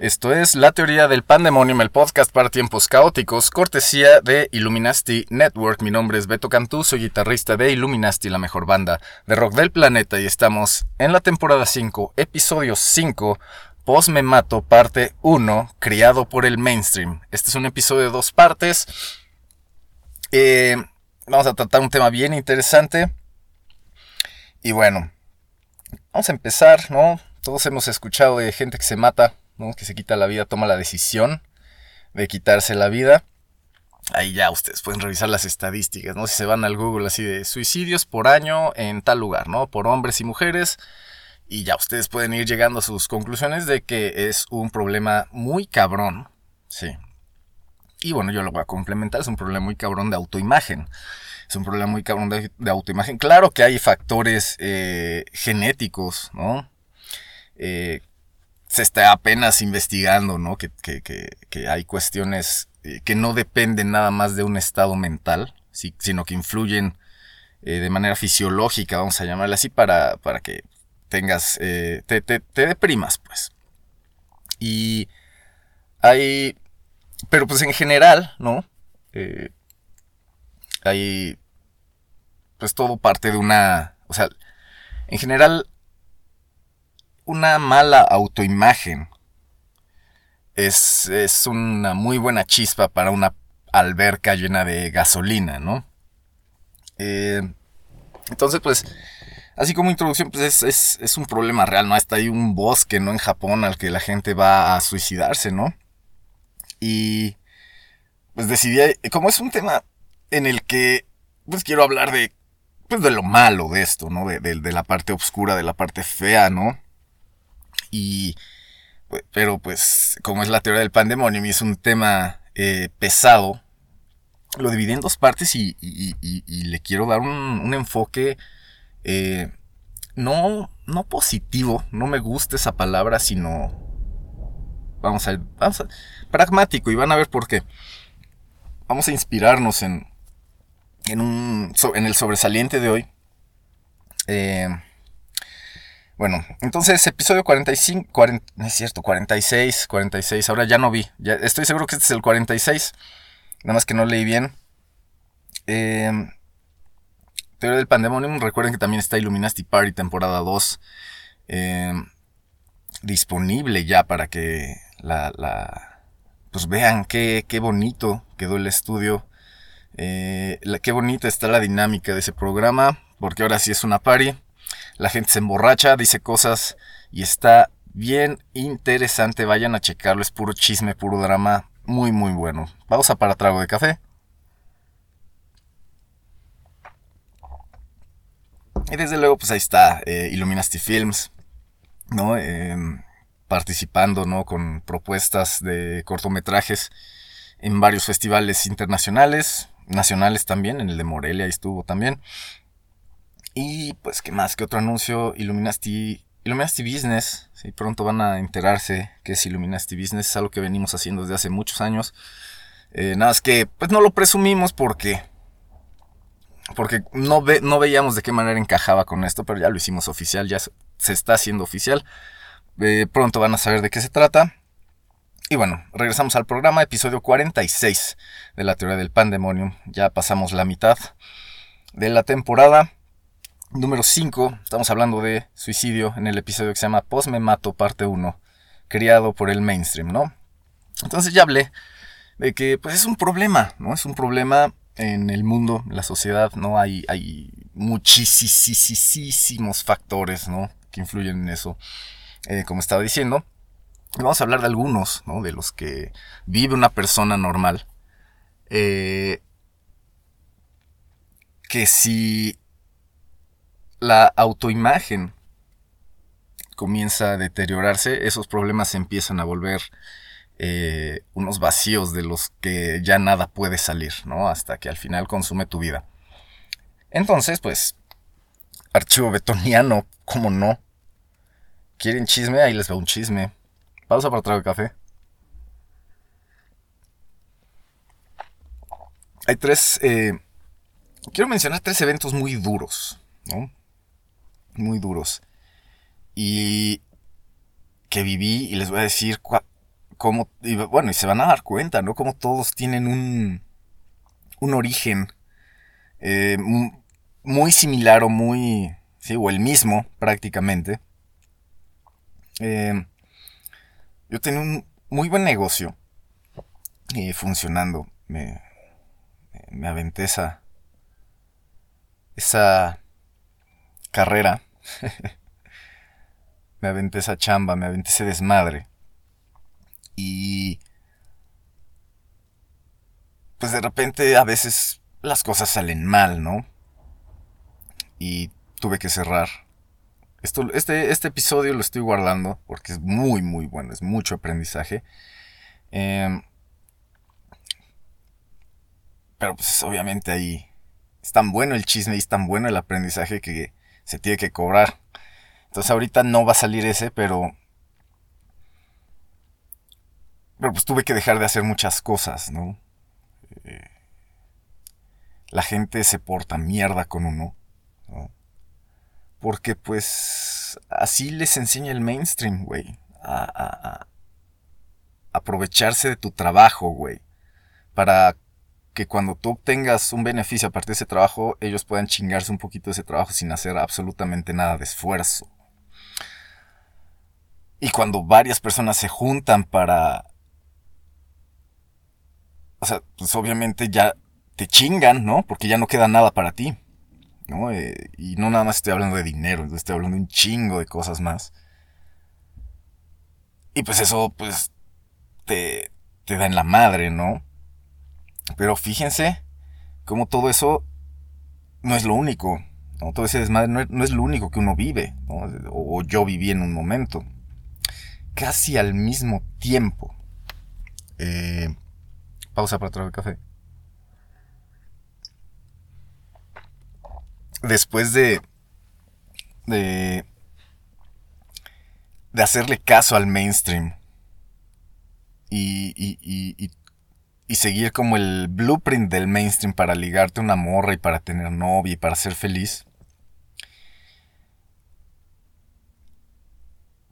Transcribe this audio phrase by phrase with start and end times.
[0.00, 5.80] Esto es La Teoría del Pandemonium, el podcast para tiempos caóticos, cortesía de Illuminati Network.
[5.82, 9.70] Mi nombre es Beto Cantú, soy guitarrista de Illuminati, la mejor banda de rock del
[9.70, 13.38] planeta, y estamos en la temporada 5, episodio 5,
[13.84, 17.20] Post Me Mato, parte 1, criado por el mainstream.
[17.30, 18.86] Este es un episodio de dos partes.
[20.32, 20.76] Eh,
[21.28, 23.14] vamos a tratar un tema bien interesante.
[24.64, 25.12] Y bueno,
[26.12, 27.20] vamos a empezar, ¿no?
[27.42, 29.72] Todos hemos escuchado de gente que se mata, ¿no?
[29.74, 31.42] Que se quita la vida, toma la decisión
[32.14, 33.24] de quitarse la vida.
[34.12, 36.26] Ahí ya ustedes pueden revisar las estadísticas, ¿no?
[36.26, 39.68] Si se van al Google así de suicidios por año en tal lugar, ¿no?
[39.68, 40.78] Por hombres y mujeres.
[41.46, 45.66] Y ya ustedes pueden ir llegando a sus conclusiones de que es un problema muy
[45.66, 46.28] cabrón.
[46.68, 46.96] Sí.
[48.00, 49.20] Y bueno, yo lo voy a complementar.
[49.20, 50.88] Es un problema muy cabrón de autoimagen.
[51.48, 53.18] Es un problema muy cabrón de, autoimagen.
[53.18, 56.68] Claro que hay factores eh, genéticos, ¿no?
[57.58, 58.00] Eh,
[58.68, 60.56] se está apenas investigando, ¿no?
[60.56, 65.54] Que, que, que, hay cuestiones eh, que no dependen nada más de un estado mental,
[65.72, 66.98] sino que influyen
[67.62, 70.62] eh, de manera fisiológica, vamos a llamarla así, para, para que
[71.08, 73.50] tengas, te, te, te, deprimas, pues.
[74.58, 75.08] Y
[76.00, 76.56] hay,
[77.30, 78.64] pero pues en general, ¿no?
[80.84, 81.38] Hay,
[82.58, 84.28] pues todo parte de una, o sea,
[85.08, 85.66] en general,
[87.28, 89.10] una mala autoimagen
[90.54, 93.34] es, es una muy buena chispa para una
[93.70, 95.86] alberca llena de gasolina, ¿no?
[96.96, 97.42] Eh,
[98.30, 98.86] entonces, pues,
[99.56, 101.94] así como introducción, pues es, es, un problema real, ¿no?
[101.94, 103.10] Hasta hay un bosque, ¿no?
[103.10, 105.74] En Japón al que la gente va a suicidarse, ¿no?
[106.80, 107.36] Y
[108.34, 108.80] pues decidí,
[109.12, 109.84] como es un tema
[110.30, 111.04] en el que
[111.44, 112.32] pues quiero hablar de,
[112.88, 114.26] pues de lo malo de esto, ¿no?
[114.26, 116.78] De, de, de la parte oscura, de la parte fea, ¿no?
[117.90, 118.36] Y,
[119.32, 123.62] pero pues, como es la teoría del pandemonium y es un tema eh, pesado,
[124.58, 125.76] lo dividí en dos partes y,
[126.20, 128.36] le quiero dar un, un enfoque
[129.04, 129.50] eh,
[130.16, 133.72] no, no positivo, no me gusta esa palabra, sino,
[135.00, 135.84] vamos a, vamos
[136.30, 137.62] pragmático y van a ver por qué.
[138.88, 140.08] Vamos a inspirarnos en,
[141.06, 143.06] en, un, en el sobresaliente de hoy.
[144.26, 144.68] Eh,
[146.18, 151.64] bueno, entonces episodio 45, 40, no es cierto, 46, 46, ahora ya no vi, estoy
[151.64, 152.92] seguro que este es el 46,
[153.62, 154.52] nada más que no leí bien.
[155.68, 156.10] Eh,
[157.60, 160.80] Teoría del Pandemonium, recuerden que también está Illuminati Party temporada 2
[161.46, 161.92] eh,
[163.02, 166.00] disponible ya para que la,
[166.50, 169.24] pues vean qué, qué, bonito quedó el estudio,
[169.96, 174.34] eh, qué bonita está la dinámica de ese programa, porque ahora sí es una party,
[174.96, 176.76] la gente se emborracha, dice cosas
[177.10, 182.66] y está bien interesante, vayan a checarlo, es puro chisme, puro drama, muy muy bueno.
[182.86, 183.98] Pausa para trago de café.
[188.90, 191.30] Y desde luego, pues ahí está eh, Illuminati Films,
[192.10, 192.38] ¿no?
[192.38, 192.74] Eh,
[193.46, 194.44] participando, ¿no?
[194.44, 196.90] Con propuestas de cortometrajes
[197.58, 202.20] en varios festivales internacionales, nacionales también, en el de Morelia estuvo también.
[203.60, 204.54] Y pues, ¿qué más?
[204.54, 205.34] ¿Qué otro anuncio?
[205.36, 210.94] Illuminati, Business, sí, pronto van a enterarse que es Illuminati Business, es algo que venimos
[210.94, 212.14] haciendo desde hace muchos años.
[212.92, 215.24] Eh, nada más que, pues no lo presumimos porque
[216.76, 220.06] porque no, ve, no veíamos de qué manera encajaba con esto, pero ya lo hicimos
[220.06, 222.04] oficial, ya se está haciendo oficial.
[222.80, 224.54] Eh, pronto van a saber de qué se trata.
[225.50, 228.18] Y bueno, regresamos al programa, episodio 46
[228.54, 229.74] de la teoría del pandemonium.
[229.86, 230.96] Ya pasamos la mitad
[231.92, 232.92] de la temporada.
[233.70, 237.74] Número 5, estamos hablando de suicidio en el episodio que se llama Post Me Mato,
[237.74, 238.40] parte 1,
[238.88, 240.32] criado por el mainstream, ¿no?
[241.02, 241.70] Entonces ya hablé
[242.38, 243.92] de que pues es un problema, ¿no?
[243.92, 246.78] Es un problema en el mundo, en la sociedad, ¿no?
[246.78, 250.70] Hay, hay muchísimos factores, ¿no?
[250.90, 251.76] Que influyen en eso.
[252.48, 253.44] Eh, como estaba diciendo,
[254.16, 255.42] vamos a hablar de algunos, ¿no?
[255.42, 256.14] De los que
[256.46, 257.86] vive una persona normal.
[258.70, 259.42] Eh,
[261.68, 262.58] que si
[264.00, 265.32] la autoimagen
[266.76, 269.82] comienza a deteriorarse, esos problemas empiezan a volver
[270.58, 274.48] eh, unos vacíos de los que ya nada puede salir, ¿no?
[274.48, 276.04] Hasta que al final consume tu vida.
[277.10, 277.96] Entonces, pues,
[278.92, 280.78] archivo betoniano, ¿cómo no?
[281.96, 282.60] ¿Quieren chisme?
[282.62, 283.52] Ahí les va un chisme.
[284.06, 284.92] Pausa para traer café.
[289.46, 289.98] Hay tres...
[290.02, 290.38] eh,
[291.32, 293.70] quiero mencionar tres eventos muy duros, ¿no?
[294.78, 295.42] Muy duros.
[296.34, 297.02] Y
[298.08, 299.40] que viví y les voy a decir
[300.16, 300.48] cómo...
[300.62, 302.14] y bueno, y se van a dar cuenta, ¿no?
[302.14, 303.62] Cómo todos tienen un...
[304.60, 305.28] Un origen
[306.20, 306.90] eh, mu-
[307.42, 308.96] muy similar o muy...
[309.18, 311.00] Sí, o el mismo prácticamente.
[312.60, 313.06] Eh,
[314.28, 315.96] yo tenía un muy buen negocio
[317.14, 318.08] eh, funcionando.
[318.26, 318.60] Me,
[319.70, 320.62] me aventé esa,
[322.36, 323.00] esa
[324.10, 324.62] carrera.
[326.80, 328.88] me aventé esa chamba, me aventé ese desmadre.
[330.16, 330.80] Y
[333.58, 336.66] pues de repente a veces las cosas salen mal, ¿no?
[338.18, 338.50] Y
[338.80, 339.48] tuve que cerrar.
[340.42, 345.02] Esto, este, este episodio lo estoy guardando porque es muy, muy bueno, es mucho aprendizaje.
[345.90, 346.42] Em,
[349.38, 350.66] pero pues obviamente ahí
[351.22, 353.72] es tan bueno el chisme y es tan bueno el aprendizaje que
[354.08, 355.00] se tiene que cobrar.
[355.66, 357.52] Entonces ahorita no va a salir ese, pero...
[360.58, 362.78] Pero pues tuve que dejar de hacer muchas cosas, ¿no?
[363.64, 363.90] Eh,
[365.50, 367.54] la gente se porta mierda con uno,
[368.08, 368.30] ¿no?
[369.40, 372.98] Porque pues así les enseña el mainstream, güey.
[373.22, 374.06] A, a- a
[375.32, 377.20] aprovecharse de tu trabajo, güey.
[377.94, 378.36] Para
[378.98, 382.58] que cuando tú obtengas un beneficio a partir de ese trabajo, ellos puedan chingarse un
[382.58, 385.48] poquito de ese trabajo sin hacer absolutamente nada de esfuerzo.
[387.78, 390.24] Y cuando varias personas se juntan para...
[392.80, 394.14] O sea, pues obviamente ya
[394.56, 395.44] te chingan, ¿no?
[395.44, 396.76] Porque ya no queda nada para ti.
[397.46, 397.70] ¿no?
[397.70, 400.86] Eh, y no nada más estoy hablando de dinero, estoy hablando de un chingo de
[400.86, 401.52] cosas más.
[403.74, 404.72] Y pues eso, pues,
[405.44, 405.92] te,
[406.24, 407.44] te da en la madre, ¿no?
[408.56, 409.42] Pero fíjense
[410.04, 410.84] cómo todo eso
[411.82, 412.62] no es lo único,
[413.00, 413.12] ¿no?
[413.12, 415.14] Todo ese desmadre no es, no es lo único que uno vive.
[415.28, 417.24] O, yo viví en un momento.
[418.34, 420.14] Casi al mismo tiempo.
[421.18, 421.74] Eh,
[422.54, 423.38] pausa para traer café.
[427.62, 428.40] después de,
[429.66, 430.24] de,
[432.32, 433.94] de hacerle caso al mainstream
[435.50, 436.70] y,
[437.48, 441.50] y seguir como el blueprint del mainstream para ligarte a una morra y para tener
[441.50, 442.84] novia y para ser feliz,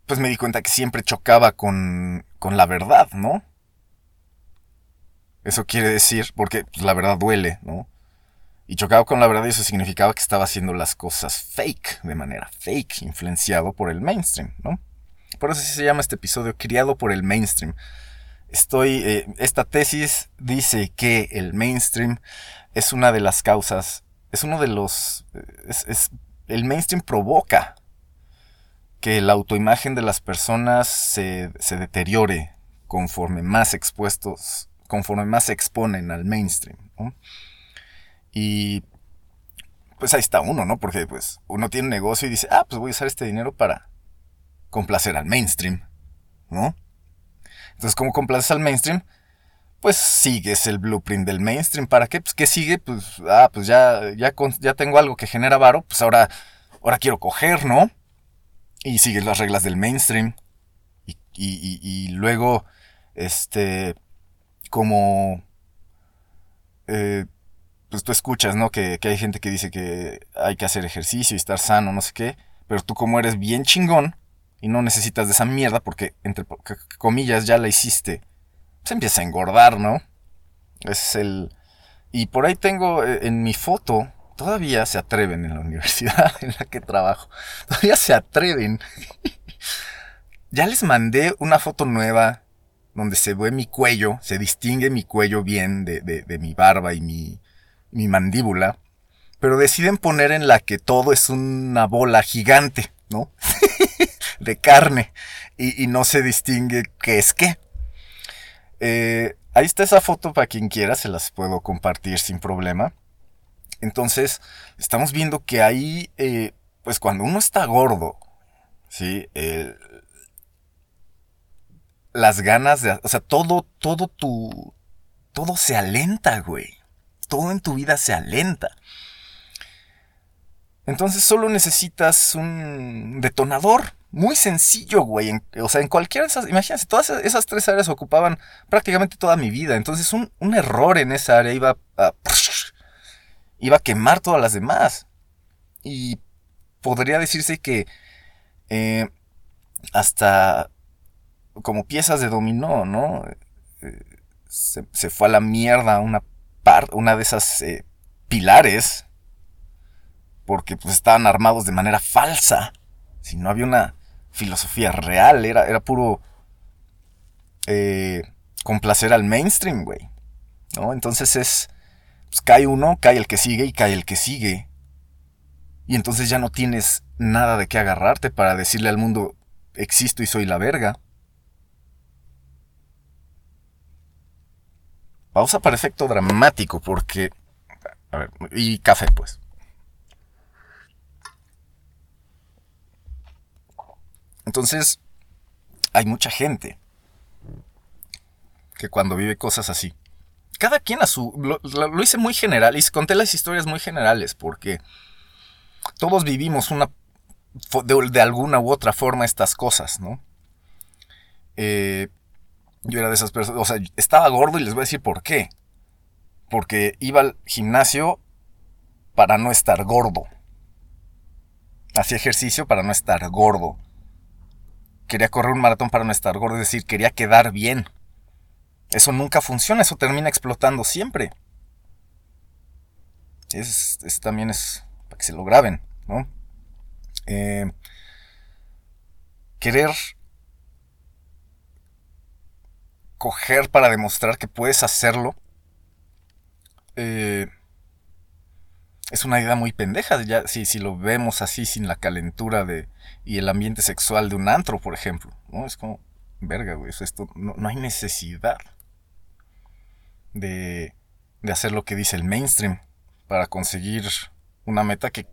[0.04, 3.42] pues me di cuenta que siempre chocaba con, con la verdad, ¿no?
[5.42, 7.88] Eso quiere decir, porque pues, la verdad duele, ¿no?
[8.66, 12.14] Y chocaba con la verdad y eso significaba que estaba haciendo las cosas fake, de
[12.14, 14.78] manera fake, influenciado por el mainstream, ¿no?
[15.38, 17.74] Por eso se llama este episodio Criado por el mainstream.
[18.56, 22.20] Estoy, eh, esta tesis dice que el mainstream
[22.72, 25.26] es una de las causas, es uno de los,
[25.68, 26.10] es, es,
[26.48, 27.74] el mainstream provoca
[29.00, 32.54] que la autoimagen de las personas se, se deteriore
[32.86, 36.78] conforme más expuestos, conforme más se exponen al mainstream.
[38.32, 38.84] Y
[39.98, 40.78] pues ahí está uno, ¿no?
[40.78, 43.52] Porque pues uno tiene un negocio y dice, ah, pues voy a usar este dinero
[43.52, 43.90] para
[44.70, 45.86] complacer al mainstream,
[46.48, 46.74] ¿no?
[47.76, 49.02] Entonces, como complaces al mainstream,
[49.80, 51.86] pues sigues el blueprint del mainstream.
[51.86, 52.20] ¿Para qué?
[52.20, 52.78] Pues ¿qué sigue?
[52.78, 56.28] Pues, ah, pues ya, ya, ya tengo algo que genera varo, pues ahora,
[56.82, 57.90] ahora quiero coger, ¿no?
[58.82, 60.34] Y sigues las reglas del mainstream.
[61.38, 62.64] Y, luego,
[63.14, 63.94] este,
[64.70, 65.44] como...
[66.86, 67.26] Eh,
[67.90, 68.70] pues tú escuchas, ¿no?
[68.70, 72.12] Que, hay gente que dice que hay que hacer ejercicio y estar sano, no sé
[72.14, 72.36] qué.
[72.66, 74.16] Pero tú como eres bien chingón
[74.66, 76.44] y no necesitas de esa mierda porque, entre
[76.98, 78.22] comillas, ya la hiciste,
[78.82, 80.02] pues empieza a engordar, ¿no?
[80.80, 81.54] Es el...
[82.10, 86.66] Y por ahí tengo en mi foto, todavía se atreven en la universidad en la
[86.68, 87.30] que trabajo.
[87.68, 88.80] Todavía se atreven.
[90.50, 92.42] ya les mandé una foto nueva
[92.92, 96.92] donde se ve mi cuello, se distingue mi cuello bien de, de, de mi barba
[96.92, 97.40] y mi,
[97.92, 98.80] mi mandíbula,
[99.38, 103.30] pero deciden poner en la que todo es una bola gigante, ¿no?
[104.40, 105.12] de carne,
[105.56, 107.58] y, y, no se distingue qué es qué.
[108.80, 112.94] Eh, ahí está esa foto para quien quiera, se las puedo compartir sin problema.
[113.80, 114.40] Entonces,
[114.78, 116.52] estamos viendo que ahí, eh,
[116.82, 118.18] pues cuando uno está gordo,
[118.88, 119.28] ¿sí?
[122.12, 122.98] Las ganas de...
[123.02, 124.74] O sea, todo, todo tu...
[125.32, 126.78] Todo se alenta, güey.
[127.28, 128.68] Todo en tu vida se alenta.
[130.86, 133.95] Entonces solo necesitas un detonador.
[134.10, 135.30] Muy sencillo, güey.
[135.30, 136.48] En- o sea, en cualquiera de esas...
[136.48, 138.38] Imagínense, todas esas tres áreas ocupaban
[138.70, 139.76] prácticamente toda mi vida.
[139.76, 142.12] Entonces un, error en esa área iba a...
[143.58, 145.06] Iba a quemar todas las demás.
[145.82, 146.18] Y
[146.80, 147.86] podría decirse que...
[148.68, 149.08] eh,
[149.92, 150.70] hasta
[151.62, 153.24] como piezas de dominó, ¿no?
[153.82, 154.00] Eh,
[154.48, 156.22] Se, se fue a la mierda una,
[156.92, 157.84] una de esas eh,
[158.28, 159.06] pilares
[160.44, 162.72] porque pues estaban armados de manera falsa.
[163.26, 163.96] Si no había una
[164.30, 166.20] filosofía real, era, era puro
[167.66, 168.22] eh,
[168.62, 170.10] complacer al mainstream, güey.
[170.76, 170.92] ¿No?
[170.92, 171.68] Entonces es,
[172.28, 174.68] pues cae uno, cae el que sigue y cae el que sigue.
[175.88, 179.34] Y entonces ya no tienes nada de qué agarrarte para decirle al mundo,
[179.74, 181.00] existo y soy la verga.
[185.32, 187.30] Pausa para efecto dramático porque...
[188.12, 189.40] A ver, y café pues.
[194.46, 195.00] Entonces,
[195.92, 196.78] hay mucha gente
[198.78, 199.94] que cuando vive cosas así,
[200.58, 201.32] cada quien a su...
[201.62, 204.78] Lo, hice muy general y conté las historias muy generales porque
[205.98, 206.90] todos vivimos una
[207.84, 210.22] de alguna u otra forma estas cosas, ¿no?
[211.56, 212.08] Eh,
[212.82, 215.22] yo era de esas personas, o sea, estaba gordo y les voy a decir por
[215.22, 215.48] qué.
[216.50, 218.20] Porque iba al gimnasio
[219.14, 220.24] para no estar gordo.
[221.94, 223.78] Hacía ejercicio para no estar gordo.
[225.08, 227.88] Quería correr un maratón para no estar gordo, es decir, quería quedar bien.
[228.90, 231.30] Eso nunca funciona, eso termina explotando siempre.
[233.52, 236.26] Es, es- también es para que se lo graben, ¿no?
[237.26, 237.70] Eh,
[239.60, 239.90] querer
[243.18, 245.34] coger para demostrar que puedes hacerlo
[246.96, 247.46] eh,
[249.10, 250.22] es una idea muy pendeja.
[250.22, 252.88] Ya, si, si lo vemos así, sin la calentura de
[253.24, 255.32] y el ambiente sexual de un antro, por ejemplo.
[255.48, 255.66] ¿no?
[255.66, 256.00] Es como,
[256.40, 256.92] verga, güey.
[256.98, 258.58] esto, no, no hay necesidad
[260.32, 260.94] de,
[261.42, 262.80] de hacer lo que dice el mainstream
[263.26, 264.08] para conseguir
[264.64, 265.26] una meta que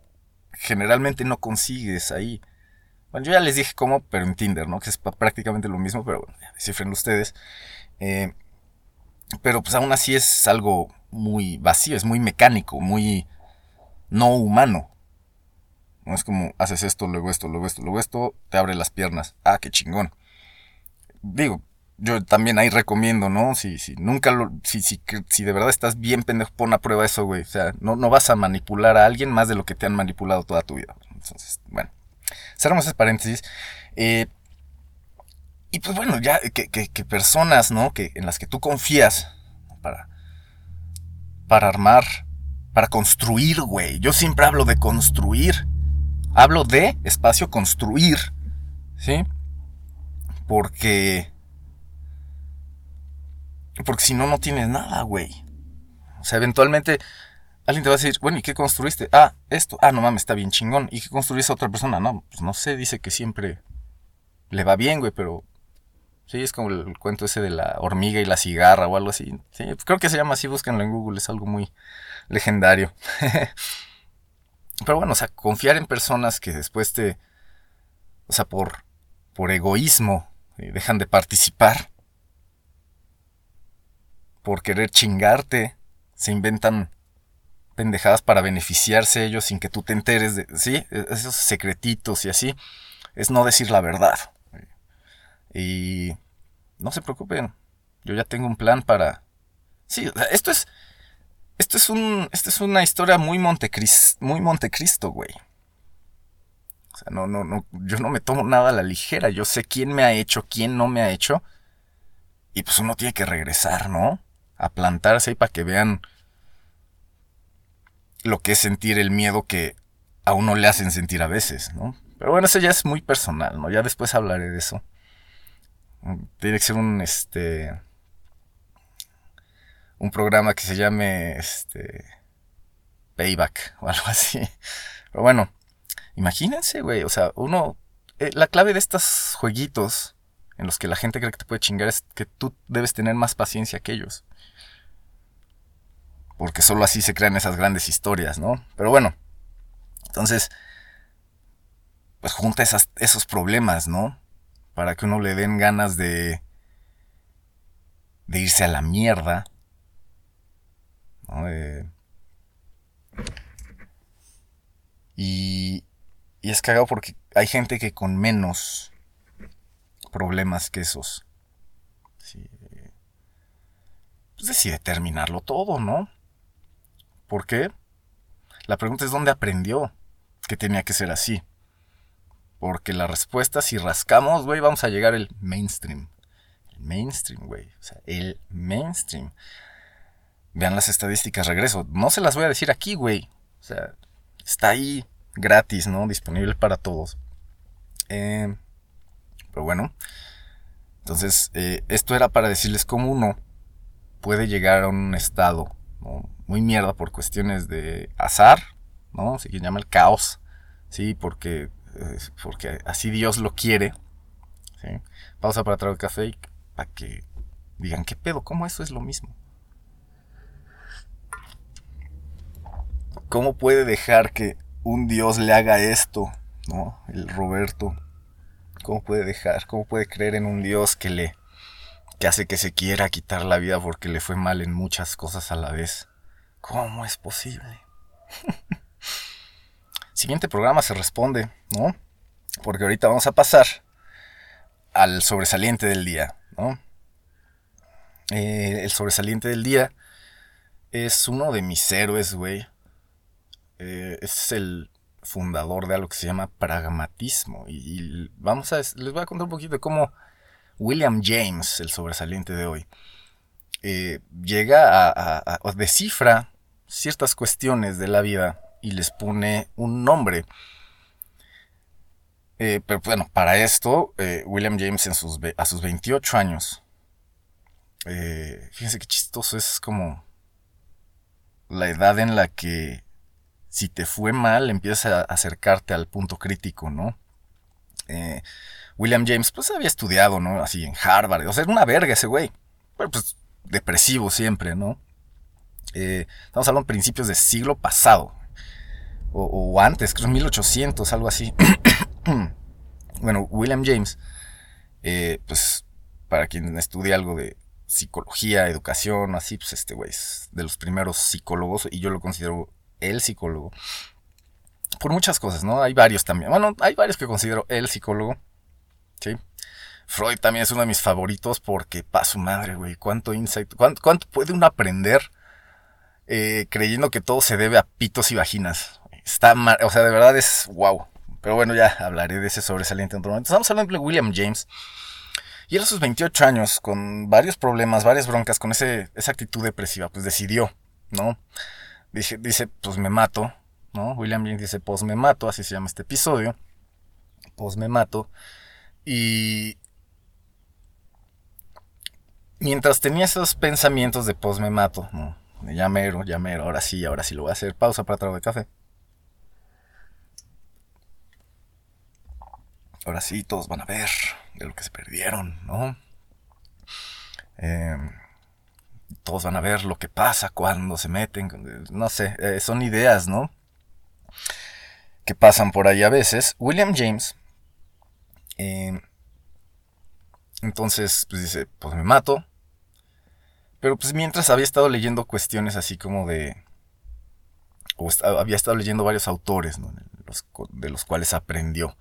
[0.52, 2.40] generalmente no consigues ahí.
[3.10, 4.80] Bueno, yo ya les dije cómo, pero en Tinder, ¿no?
[4.80, 7.34] Que es prácticamente lo mismo, pero bueno, ya descifren ustedes.
[8.00, 8.34] Eh,
[9.42, 13.26] pero pues aún así es algo muy vacío, es muy mecánico, muy
[14.10, 14.90] no humano.
[16.04, 19.34] No es como haces esto, luego esto, luego esto, luego esto, te abre las piernas.
[19.44, 20.14] Ah, qué chingón.
[21.22, 21.62] Digo,
[21.96, 23.54] yo también ahí recomiendo, ¿no?
[23.54, 27.24] Si, si nunca si, si, si de verdad estás bien pendejo, pon a prueba eso,
[27.24, 27.42] güey.
[27.42, 29.94] O sea, no, no vas a manipular a alguien más de lo que te han
[29.94, 30.94] manipulado toda tu vida.
[31.12, 31.90] Entonces, bueno.
[32.56, 33.42] Cerramos ese paréntesis.
[33.96, 34.26] Eh,
[35.70, 37.92] y pues bueno, ya que, que, que personas, ¿no?
[37.92, 39.32] Que, en las que tú confías
[39.82, 40.08] para,
[41.48, 42.04] para armar,
[42.74, 44.00] para construir, güey.
[44.00, 45.66] Yo siempre hablo de construir.
[46.34, 48.18] Hablo de espacio construir.
[48.98, 49.24] ¿Sí?
[50.46, 51.32] Porque...
[53.84, 55.44] Porque si no, no tienes nada, güey.
[56.20, 56.98] O sea, eventualmente
[57.66, 59.08] alguien te va a decir, bueno, ¿y qué construiste?
[59.12, 59.78] Ah, esto.
[59.80, 60.88] Ah, no mames, está bien chingón.
[60.90, 62.00] ¿Y qué construiste a otra persona?
[62.00, 63.62] No, pues no sé, dice que siempre
[64.50, 65.44] le va bien, güey, pero...
[66.26, 69.38] Sí, es como el cuento ese de la hormiga y la cigarra o algo así.
[69.50, 71.70] Sí, pues creo que se llama así, búsquenlo en Google, es algo muy
[72.28, 72.94] legendario.
[74.86, 77.18] pero bueno, o sea, confiar en personas que después te...
[78.26, 78.84] O sea, por,
[79.34, 80.28] por egoísmo,
[80.58, 81.90] eh, dejan de participar.
[84.42, 85.76] Por querer chingarte,
[86.14, 86.90] se inventan
[87.74, 90.86] pendejadas para beneficiarse ellos sin que tú te enteres de, ¿sí?
[90.90, 92.54] Esos secretitos y así,
[93.14, 94.18] es no decir la verdad.
[95.52, 96.16] Y
[96.78, 97.54] no se preocupen,
[98.04, 99.22] yo ya tengo un plan para...
[99.86, 100.66] Sí, esto es...
[101.58, 102.28] Esto es un...
[102.32, 105.30] Esto es una historia muy Montecris, muy Montecristo, güey.
[106.92, 109.28] O sea, no, no, no, yo no me tomo nada a la ligera.
[109.30, 111.42] Yo sé quién me ha hecho, quién no me ha hecho.
[112.52, 114.20] Y pues uno tiene que regresar, ¿no?
[114.56, 116.00] A plantarse ahí para que vean
[118.22, 119.76] lo que es sentir el miedo que
[120.24, 121.96] a uno le hacen sentir a veces, ¿no?
[122.18, 123.70] Pero bueno, eso ya es muy personal, ¿no?
[123.70, 124.82] Ya después hablaré de eso.
[126.38, 127.80] Tiene que ser un, este...
[130.04, 132.04] Un programa que se llame, este...
[133.16, 134.38] Payback o algo así.
[135.10, 135.50] Pero bueno,
[136.14, 137.78] imagínense, güey, o sea, uno...
[138.18, 140.14] eh, la clave de estos jueguitos
[140.58, 143.14] en los que la gente cree que te puede chingar es que tú debes tener
[143.14, 144.26] más paciencia que ellos.
[146.36, 148.62] Porque solo así se crean esas grandes historias, ¿no?
[148.76, 149.16] Pero bueno,
[150.08, 150.50] entonces,
[152.20, 154.20] pues junta esos problemas, ¿no?
[154.74, 156.42] Para que uno le den ganas de,
[158.26, 159.46] de irse a la mierda.
[165.16, 165.84] Y,
[166.40, 168.92] y es cagado porque hay gente que con menos
[170.10, 171.24] problemas que esos
[174.36, 176.08] pues decide terminarlo todo, ¿no?
[177.26, 177.70] ¿Por qué?
[178.66, 179.92] La pregunta es dónde aprendió
[180.48, 181.42] que tenía que ser así.
[182.58, 186.10] Porque la respuesta, si rascamos, güey, vamos a llegar al mainstream.
[186.72, 187.68] El mainstream, güey.
[187.80, 189.32] O sea, el mainstream.
[190.54, 191.86] Vean las estadísticas, regreso.
[191.90, 193.28] No se las voy a decir aquí, güey.
[193.60, 193.94] O sea,
[194.44, 196.06] está ahí gratis, ¿no?
[196.06, 197.18] Disponible para todos.
[198.08, 198.54] Eh,
[199.50, 199.92] pero bueno.
[201.00, 203.36] Entonces, eh, esto era para decirles cómo uno
[204.20, 205.76] puede llegar a un estado
[206.46, 208.62] muy mierda por cuestiones de azar,
[209.12, 209.38] ¿no?
[209.38, 210.40] Se llama el caos,
[210.88, 211.14] ¿sí?
[211.14, 211.68] Porque,
[212.42, 213.92] porque así Dios lo quiere.
[215.40, 216.38] Pausa para traer café
[216.74, 217.24] para que
[217.78, 218.42] digan, ¿qué pedo?
[218.42, 219.34] ¿Cómo eso es lo mismo?
[223.34, 226.32] ¿Cómo puede dejar que un Dios le haga esto?
[226.68, 227.02] ¿No?
[227.08, 227.96] El Roberto.
[228.84, 229.66] ¿Cómo puede dejar?
[229.66, 231.34] ¿Cómo puede creer en un Dios que le
[232.20, 235.50] que hace que se quiera quitar la vida porque le fue mal en muchas cosas
[235.50, 236.06] a la vez?
[236.60, 237.80] ¿Cómo es posible?
[240.12, 241.96] Siguiente programa se responde, ¿no?
[242.62, 243.66] Porque ahorita vamos a pasar
[244.92, 246.78] al sobresaliente del día, ¿no?
[248.30, 249.90] Eh, el sobresaliente del día
[250.92, 252.68] es uno de mis héroes, güey.
[253.78, 254.90] Eh, es el
[255.22, 257.64] fundador de algo que se llama pragmatismo.
[257.66, 260.12] Y, vamos a, les voy a contar un poquito de cómo
[260.78, 262.86] William James, el sobresaliente de hoy,
[263.82, 266.52] eh, llega a, a, descifra
[266.86, 270.44] ciertas cuestiones de la vida y les pone un nombre.
[272.58, 274.14] Eh, pero bueno, para esto,
[274.46, 276.82] William James a sus 28 años,
[278.04, 280.24] fíjense qué chistoso, es como
[281.68, 283.03] la edad en la que
[283.74, 287.18] si te fue mal, empiezas a acercarte al punto crítico, ¿no?
[288.06, 288.40] Eh,
[288.96, 290.62] William James, pues había estudiado, ¿no?
[290.62, 291.44] Así en Harvard.
[291.48, 292.52] O sea, era una verga ese güey.
[292.96, 295.00] Pero pues depresivo siempre, ¿no?
[295.92, 298.32] Eh, estamos hablando de principios del siglo pasado.
[299.32, 301.52] O, antes, creo 1800, algo así.
[303.22, 304.20] bueno, William James,
[305.02, 305.84] eh, pues
[306.28, 307.56] para quien estudia algo de
[307.86, 312.68] psicología, educación, así, pues este güey es de los primeros psicólogos y yo lo considero
[313.10, 313.72] el psicólogo.
[315.00, 315.82] Por muchas cosas, ¿no?
[315.82, 316.50] Hay varios también.
[316.50, 318.36] Bueno, hay varios que considero el psicólogo.
[319.20, 319.36] ¿Sí?
[320.06, 324.28] Freud también es uno de mis favoritos porque, pa' su madre, güey, cuánto insight, cuánto,
[324.28, 325.30] puede uno aprender
[326.26, 329.00] eh, creyendo que todo se debe a pitos y vaginas.
[329.24, 331.06] Está mal, o sea, de verdad es wow.
[331.40, 333.48] Pero bueno, ya hablaré de ese sobresaliente en otro momento.
[333.48, 334.66] Estamos hablando de William James.
[335.68, 339.62] Y él a sus 28 años, con varios problemas, varias broncas, con ese, esa actitud
[339.62, 340.72] depresiva, pues decidió,
[341.10, 341.38] ¿no?
[342.14, 343.52] Dice, pues me mato,
[343.92, 344.12] ¿no?
[344.12, 346.56] William James dice, pues me mato, así se llama este episodio.
[347.56, 348.30] Pues me mato.
[349.04, 349.76] Y
[352.58, 355.36] mientras tenía esos pensamientos de pues me mato, ¿no?
[355.72, 357.74] Ya mero, ya mero, ahora sí, ahora sí lo voy a hacer.
[357.74, 358.66] Pausa para trago de café.
[363.06, 364.08] Ahora sí, todos van a ver
[364.54, 365.96] de lo que se perdieron, ¿no?
[367.58, 367.96] Eh,
[369.22, 371.50] todos van a ver lo que pasa cuando se meten,
[371.90, 373.50] no sé, eh, son ideas, ¿no?
[375.24, 376.54] Que pasan por ahí a veces.
[376.58, 377.36] William James,
[378.58, 379.00] eh,
[380.62, 382.44] entonces, pues dice, pues me mato.
[383.80, 386.64] Pero pues mientras había estado leyendo cuestiones así como de...
[387.96, 389.92] O había estado leyendo varios autores, ¿no?
[390.70, 391.96] de los cuales aprendió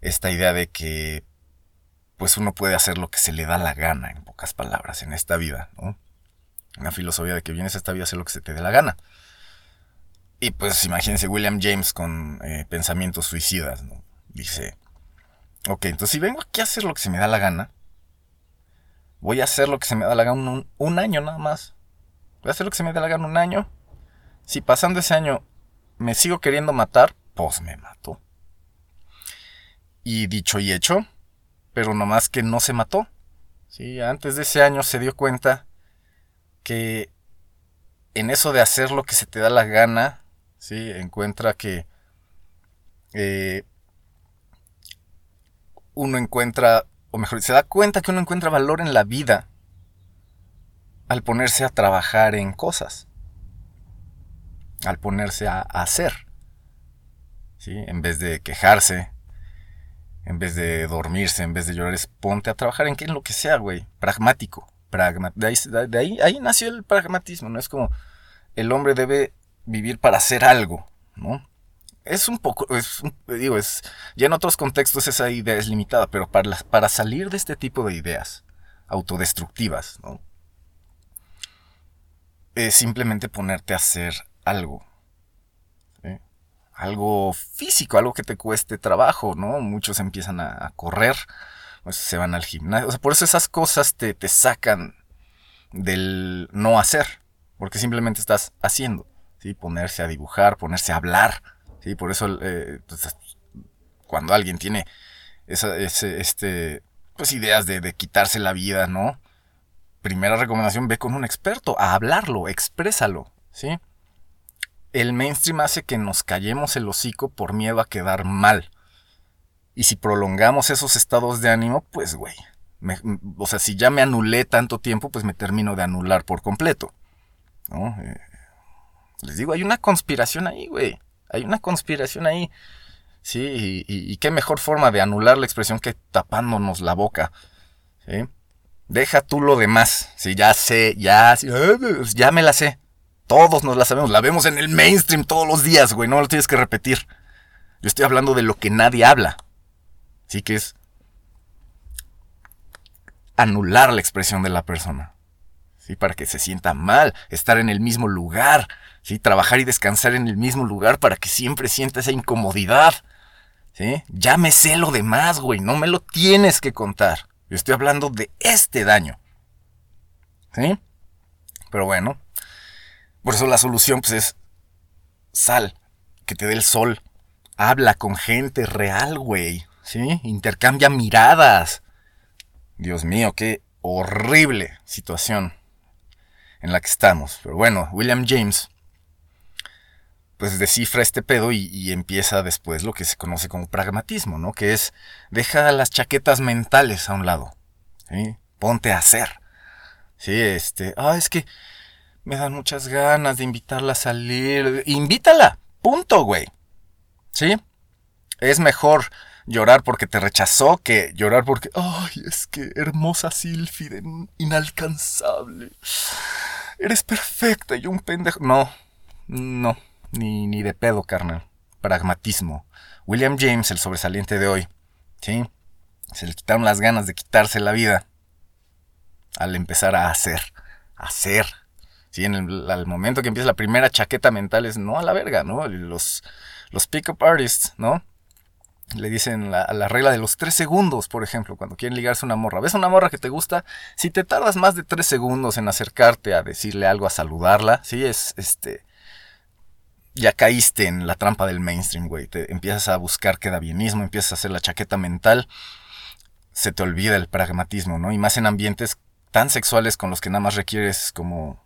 [0.00, 1.24] esta idea de que
[2.16, 5.12] pues uno puede hacer lo que se le da la gana, en pocas palabras, en
[5.12, 5.98] esta vida, ¿no?
[6.78, 8.60] Una filosofía de que vienes a esta vida a hacer lo que se te dé
[8.60, 8.96] la gana.
[10.40, 14.02] Y pues imagínense William James con eh, pensamientos suicidas, ¿no?
[14.28, 14.76] Dice,
[15.68, 17.70] ok, entonces si vengo aquí a hacer lo que se me da la gana,
[19.20, 21.74] voy a hacer lo que se me da la gana un, año nada más.
[22.42, 23.70] Voy a hacer lo que se me da la gana un año.
[24.44, 25.46] Si pasando ese año
[25.96, 28.20] me sigo queriendo matar, pues me mato.
[30.02, 31.06] Y dicho y hecho,
[31.72, 33.08] pero nomás que no se mató.
[33.68, 35.66] Sí, antes de ese año se dio cuenta
[36.64, 37.10] que
[38.14, 40.24] en eso de hacer lo que se te da la gana,
[40.58, 40.90] ¿sí?
[40.90, 41.86] encuentra que
[43.12, 43.64] eh,
[45.94, 49.48] uno encuentra, o mejor, se da cuenta que uno encuentra valor en la vida
[51.06, 53.06] al ponerse a trabajar en cosas,
[54.86, 56.26] al ponerse a, hacer,
[57.58, 57.72] ¿sí?
[57.76, 59.12] en vez de quejarse,
[60.26, 63.20] En vez de dormirse, en vez de llorar, ponte a trabajar en qué, en lo
[63.20, 63.86] que sea, güey.
[64.00, 64.73] Pragmático.
[64.94, 65.56] Pragma de, ahí,
[65.88, 67.58] de ahí, ahí nació el pragmatismo, ¿no?
[67.58, 67.90] Es como
[68.54, 69.32] el hombre debe
[69.64, 71.44] vivir para hacer algo, ¿no?
[72.04, 73.82] Es un poco, es, digo, es,
[74.14, 77.82] ya en otros contextos esa idea es limitada, pero para, para salir de este tipo
[77.82, 78.44] de ideas
[78.86, 79.98] autodestructivas.
[82.54, 84.86] Es simplemente ponerte a hacer algo.
[86.72, 89.60] Algo físico, algo que te cueste trabajo, ¿no?
[89.60, 91.16] Muchos empiezan a correr,
[91.90, 92.88] se van al gimnasio.
[92.88, 94.96] O sea, por eso esas cosas te, te sacan
[95.72, 97.20] del no hacer,
[97.58, 99.06] porque simplemente estás haciendo.
[99.38, 99.54] ¿sí?
[99.54, 101.42] Ponerse a dibujar, ponerse a hablar.
[101.80, 101.94] ¿sí?
[101.94, 103.16] Por eso eh, pues,
[104.06, 104.86] cuando alguien tiene
[105.46, 106.82] esa, ese, este,
[107.16, 109.20] pues ideas de, de, quitarse la vida, ¿no?
[110.00, 113.78] Primera recomendación, ve con un experto a hablarlo, exprésalo, ¿sí?
[114.92, 118.70] El mainstream hace que nos callemos el hocico por miedo a quedar mal.
[119.74, 122.34] Y si prolongamos esos estados de ánimo, pues, güey.
[123.36, 126.92] o sea, si ya me anulé tanto tiempo, pues me termino de anular por completo.
[127.68, 127.96] ¿no?
[128.00, 128.20] Eh,
[129.22, 131.00] les digo, hay una conspiración ahí, güey.
[131.30, 132.50] Hay una conspiración ahí.
[133.22, 137.32] Sí, y, qué mejor forma de anular la expresión que tapándonos la boca.
[138.06, 138.28] ¿sí?
[138.86, 140.10] Deja tú lo demás.
[140.16, 141.34] Sí, ya sé, ya,
[142.14, 142.78] ya me la sé.
[143.26, 144.10] Todos nos la sabemos.
[144.10, 146.08] La vemos en el mainstream todos los días, güey.
[146.08, 147.06] No lo tienes que repetir.
[147.80, 149.38] Yo estoy hablando de lo que nadie habla.
[150.26, 150.74] Sí que es
[153.36, 155.14] anular la expresión de la persona.
[155.78, 155.96] ¿Sí?
[155.96, 157.14] Para que se sienta mal.
[157.28, 158.68] Estar en el mismo lugar.
[159.02, 159.18] ¿Sí?
[159.18, 162.94] Trabajar y descansar en el mismo lugar para que siempre sienta esa incomodidad.
[163.72, 164.02] ¿Sí?
[164.08, 165.60] Ya me sé lo demás, güey.
[165.60, 167.28] No me lo tienes que contar.
[167.50, 169.18] Yo estoy hablando de este daño.
[170.54, 170.78] ¿Sí?
[171.70, 172.18] Pero bueno.
[173.22, 174.36] Por eso la solución pues es
[175.32, 175.74] sal,
[176.26, 177.00] que te dé el sol.
[177.56, 179.64] Habla con gente real, güey.
[179.84, 180.20] ¿Sí?
[180.24, 181.82] Intercambia miradas.
[182.76, 185.54] Dios mío, qué horrible situación
[186.60, 187.38] en la que estamos.
[187.42, 188.70] Pero bueno, William James
[190.36, 194.52] pues descifra este pedo y, y, empieza después lo que se conoce como pragmatismo, ¿no?
[194.52, 194.92] Que es
[195.30, 197.52] deja las chaquetas mentales a un lado,
[198.08, 198.36] ¿sí?
[198.58, 199.40] Ponte a hacer,
[200.16, 200.38] ¿sí?
[200.38, 201.46] Este, ah, es que
[202.24, 204.82] me dan muchas ganas de invitarla a salir.
[204.86, 206.46] Invítala, punto, güey,
[207.30, 207.56] ¿sí?
[208.40, 209.06] Es mejor
[209.46, 214.02] llorar porque te rechazó que llorar porque, ay, es que hermosa Silfide,
[214.38, 215.72] inalcanzable.
[216.78, 218.40] Eres perfecta y un pendejo.
[218.40, 218.70] No,
[219.26, 219.76] no.
[220.12, 221.46] Ni, ni, de pedo, carnal.
[221.80, 222.66] Pragmatismo.
[223.06, 224.68] William James, el sobresaliente de hoy.
[225.20, 225.44] ¿Sí?
[226.12, 228.06] Se le quitaron las ganas de quitarse la vida
[229.36, 230.40] al empezar a hacer.
[230.96, 231.46] Hacer.
[232.10, 232.24] ¿Sí?
[232.24, 235.42] En el al momento que empieza la primera chaqueta mental es no a la verga,
[235.42, 235.66] ¿no?
[235.66, 236.22] Los,
[236.70, 238.04] los pick-up artists, ¿no?
[238.94, 242.36] Le dicen la, la, regla de los tres segundos, por ejemplo, cuando quieren ligarse una
[242.36, 242.60] morra.
[242.60, 243.64] ¿Ves una morra que te gusta?
[243.96, 248.04] Si te tardas más de tres segundos en acercarte a decirle algo, a saludarla, ¿sí?
[248.04, 248.84] Es este
[250.14, 252.28] ya caíste en la trampa del mainstream, güey.
[252.28, 255.48] Te empiezas a buscar quedabienismo, empiezas a hacer la chaqueta mental.
[256.52, 258.12] Se te olvida el pragmatismo, ¿no?
[258.12, 258.98] Y más en ambientes
[259.32, 261.60] tan sexuales con los que nada más requieres como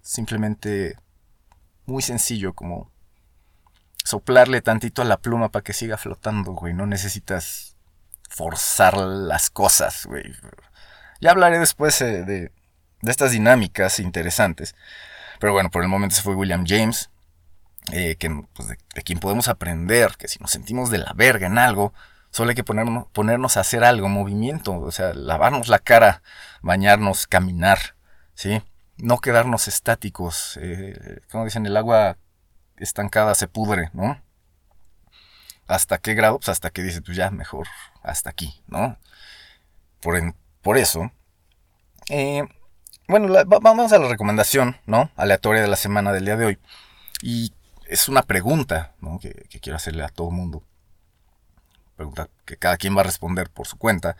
[0.00, 0.96] simplemente
[1.84, 2.90] muy sencillo, como
[4.06, 6.72] soplarle tantito a la pluma para que siga flotando, güey.
[6.72, 7.76] No necesitas
[8.30, 10.32] forzar las cosas, güey.
[11.20, 12.52] Ya hablaré después eh, de,
[13.02, 14.76] de estas dinámicas interesantes.
[15.40, 17.10] Pero bueno, por el momento se fue William James
[17.92, 21.58] eh, que, pues de, quien podemos aprender, que si nos sentimos de la verga en
[21.58, 21.92] algo,
[22.30, 26.22] solo hay que ponernos, ponernos a hacer algo, movimiento, o sea, lavarnos la cara,
[26.62, 27.94] bañarnos, caminar,
[28.34, 28.62] ¿sí?
[28.96, 32.18] No quedarnos estáticos, eh, como dicen, el agua
[32.78, 34.20] estancada se pudre, ¿no?
[35.66, 36.38] ¿Hasta qué grado?
[36.38, 37.66] Pues hasta que dice, pues ya, mejor
[38.02, 38.98] hasta aquí, ¿no?
[40.00, 41.10] Por, por eso,
[42.08, 42.44] eh,
[43.08, 45.10] bueno, vamos a la recomendación, ¿no?
[45.16, 46.58] Aleatoria de la semana del día de hoy.
[47.22, 47.52] Y
[47.86, 50.62] es una pregunta que, que, quiero hacerle a todo el mundo.
[51.96, 54.16] Pregunta que cada quien va a responder por su cuenta.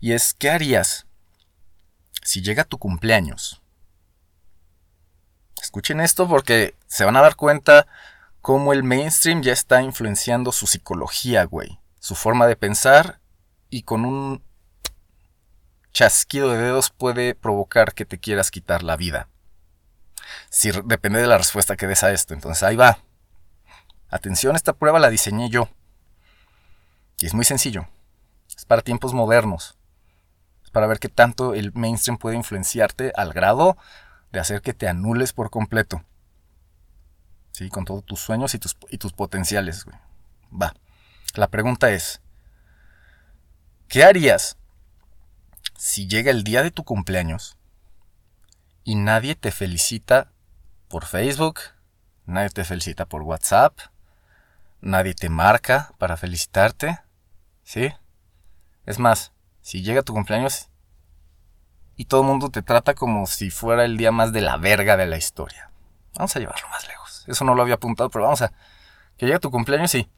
[0.00, 1.06] Y es, ¿qué harías
[2.22, 3.62] si llega tu cumpleaños?
[5.68, 7.86] Escuchen esto porque se van a dar cuenta
[8.40, 11.78] cómo el mainstream ya está influenciando su psicología, güey.
[12.00, 13.20] Su forma de pensar
[13.68, 14.42] y con un
[15.92, 19.28] chasquido de dedos puede provocar que te quieras quitar la vida
[20.48, 22.32] si depende de la respuesta que des a esto.
[22.32, 23.00] Entonces ahí va.
[24.08, 25.68] Atención, esta prueba la diseñé yo.
[27.18, 27.86] Y es muy sencillo.
[28.56, 29.76] Es para tiempos modernos.
[30.64, 33.76] Es para ver qué tanto el mainstream puede influenciarte al grado
[34.32, 36.02] de hacer que te anules por completo.
[37.52, 39.84] Sí, con todos tus sueños y tus, y tus potenciales.
[39.84, 39.96] Güey.
[40.52, 40.74] Va.
[41.34, 42.20] La pregunta es,
[43.88, 44.58] ¿Qué harías
[45.78, 47.56] si llega el día de tu cumpleaños
[48.84, 50.30] y nadie te felicita
[50.88, 51.60] por Facebook,
[52.26, 53.78] nadie te felicita por WhatsApp,
[54.82, 56.98] nadie te marca para felicitarte?
[57.62, 57.90] ¿Sí?
[58.84, 60.68] Es más, si llega tu cumpleaños
[61.98, 64.96] y todo el mundo te trata como si fuera el día más de la verga
[64.96, 65.68] de la historia.
[66.14, 67.24] Vamos a llevarlo más lejos.
[67.26, 68.52] Eso no lo había apuntado, pero vamos a...
[69.16, 70.08] Que llega tu cumpleaños y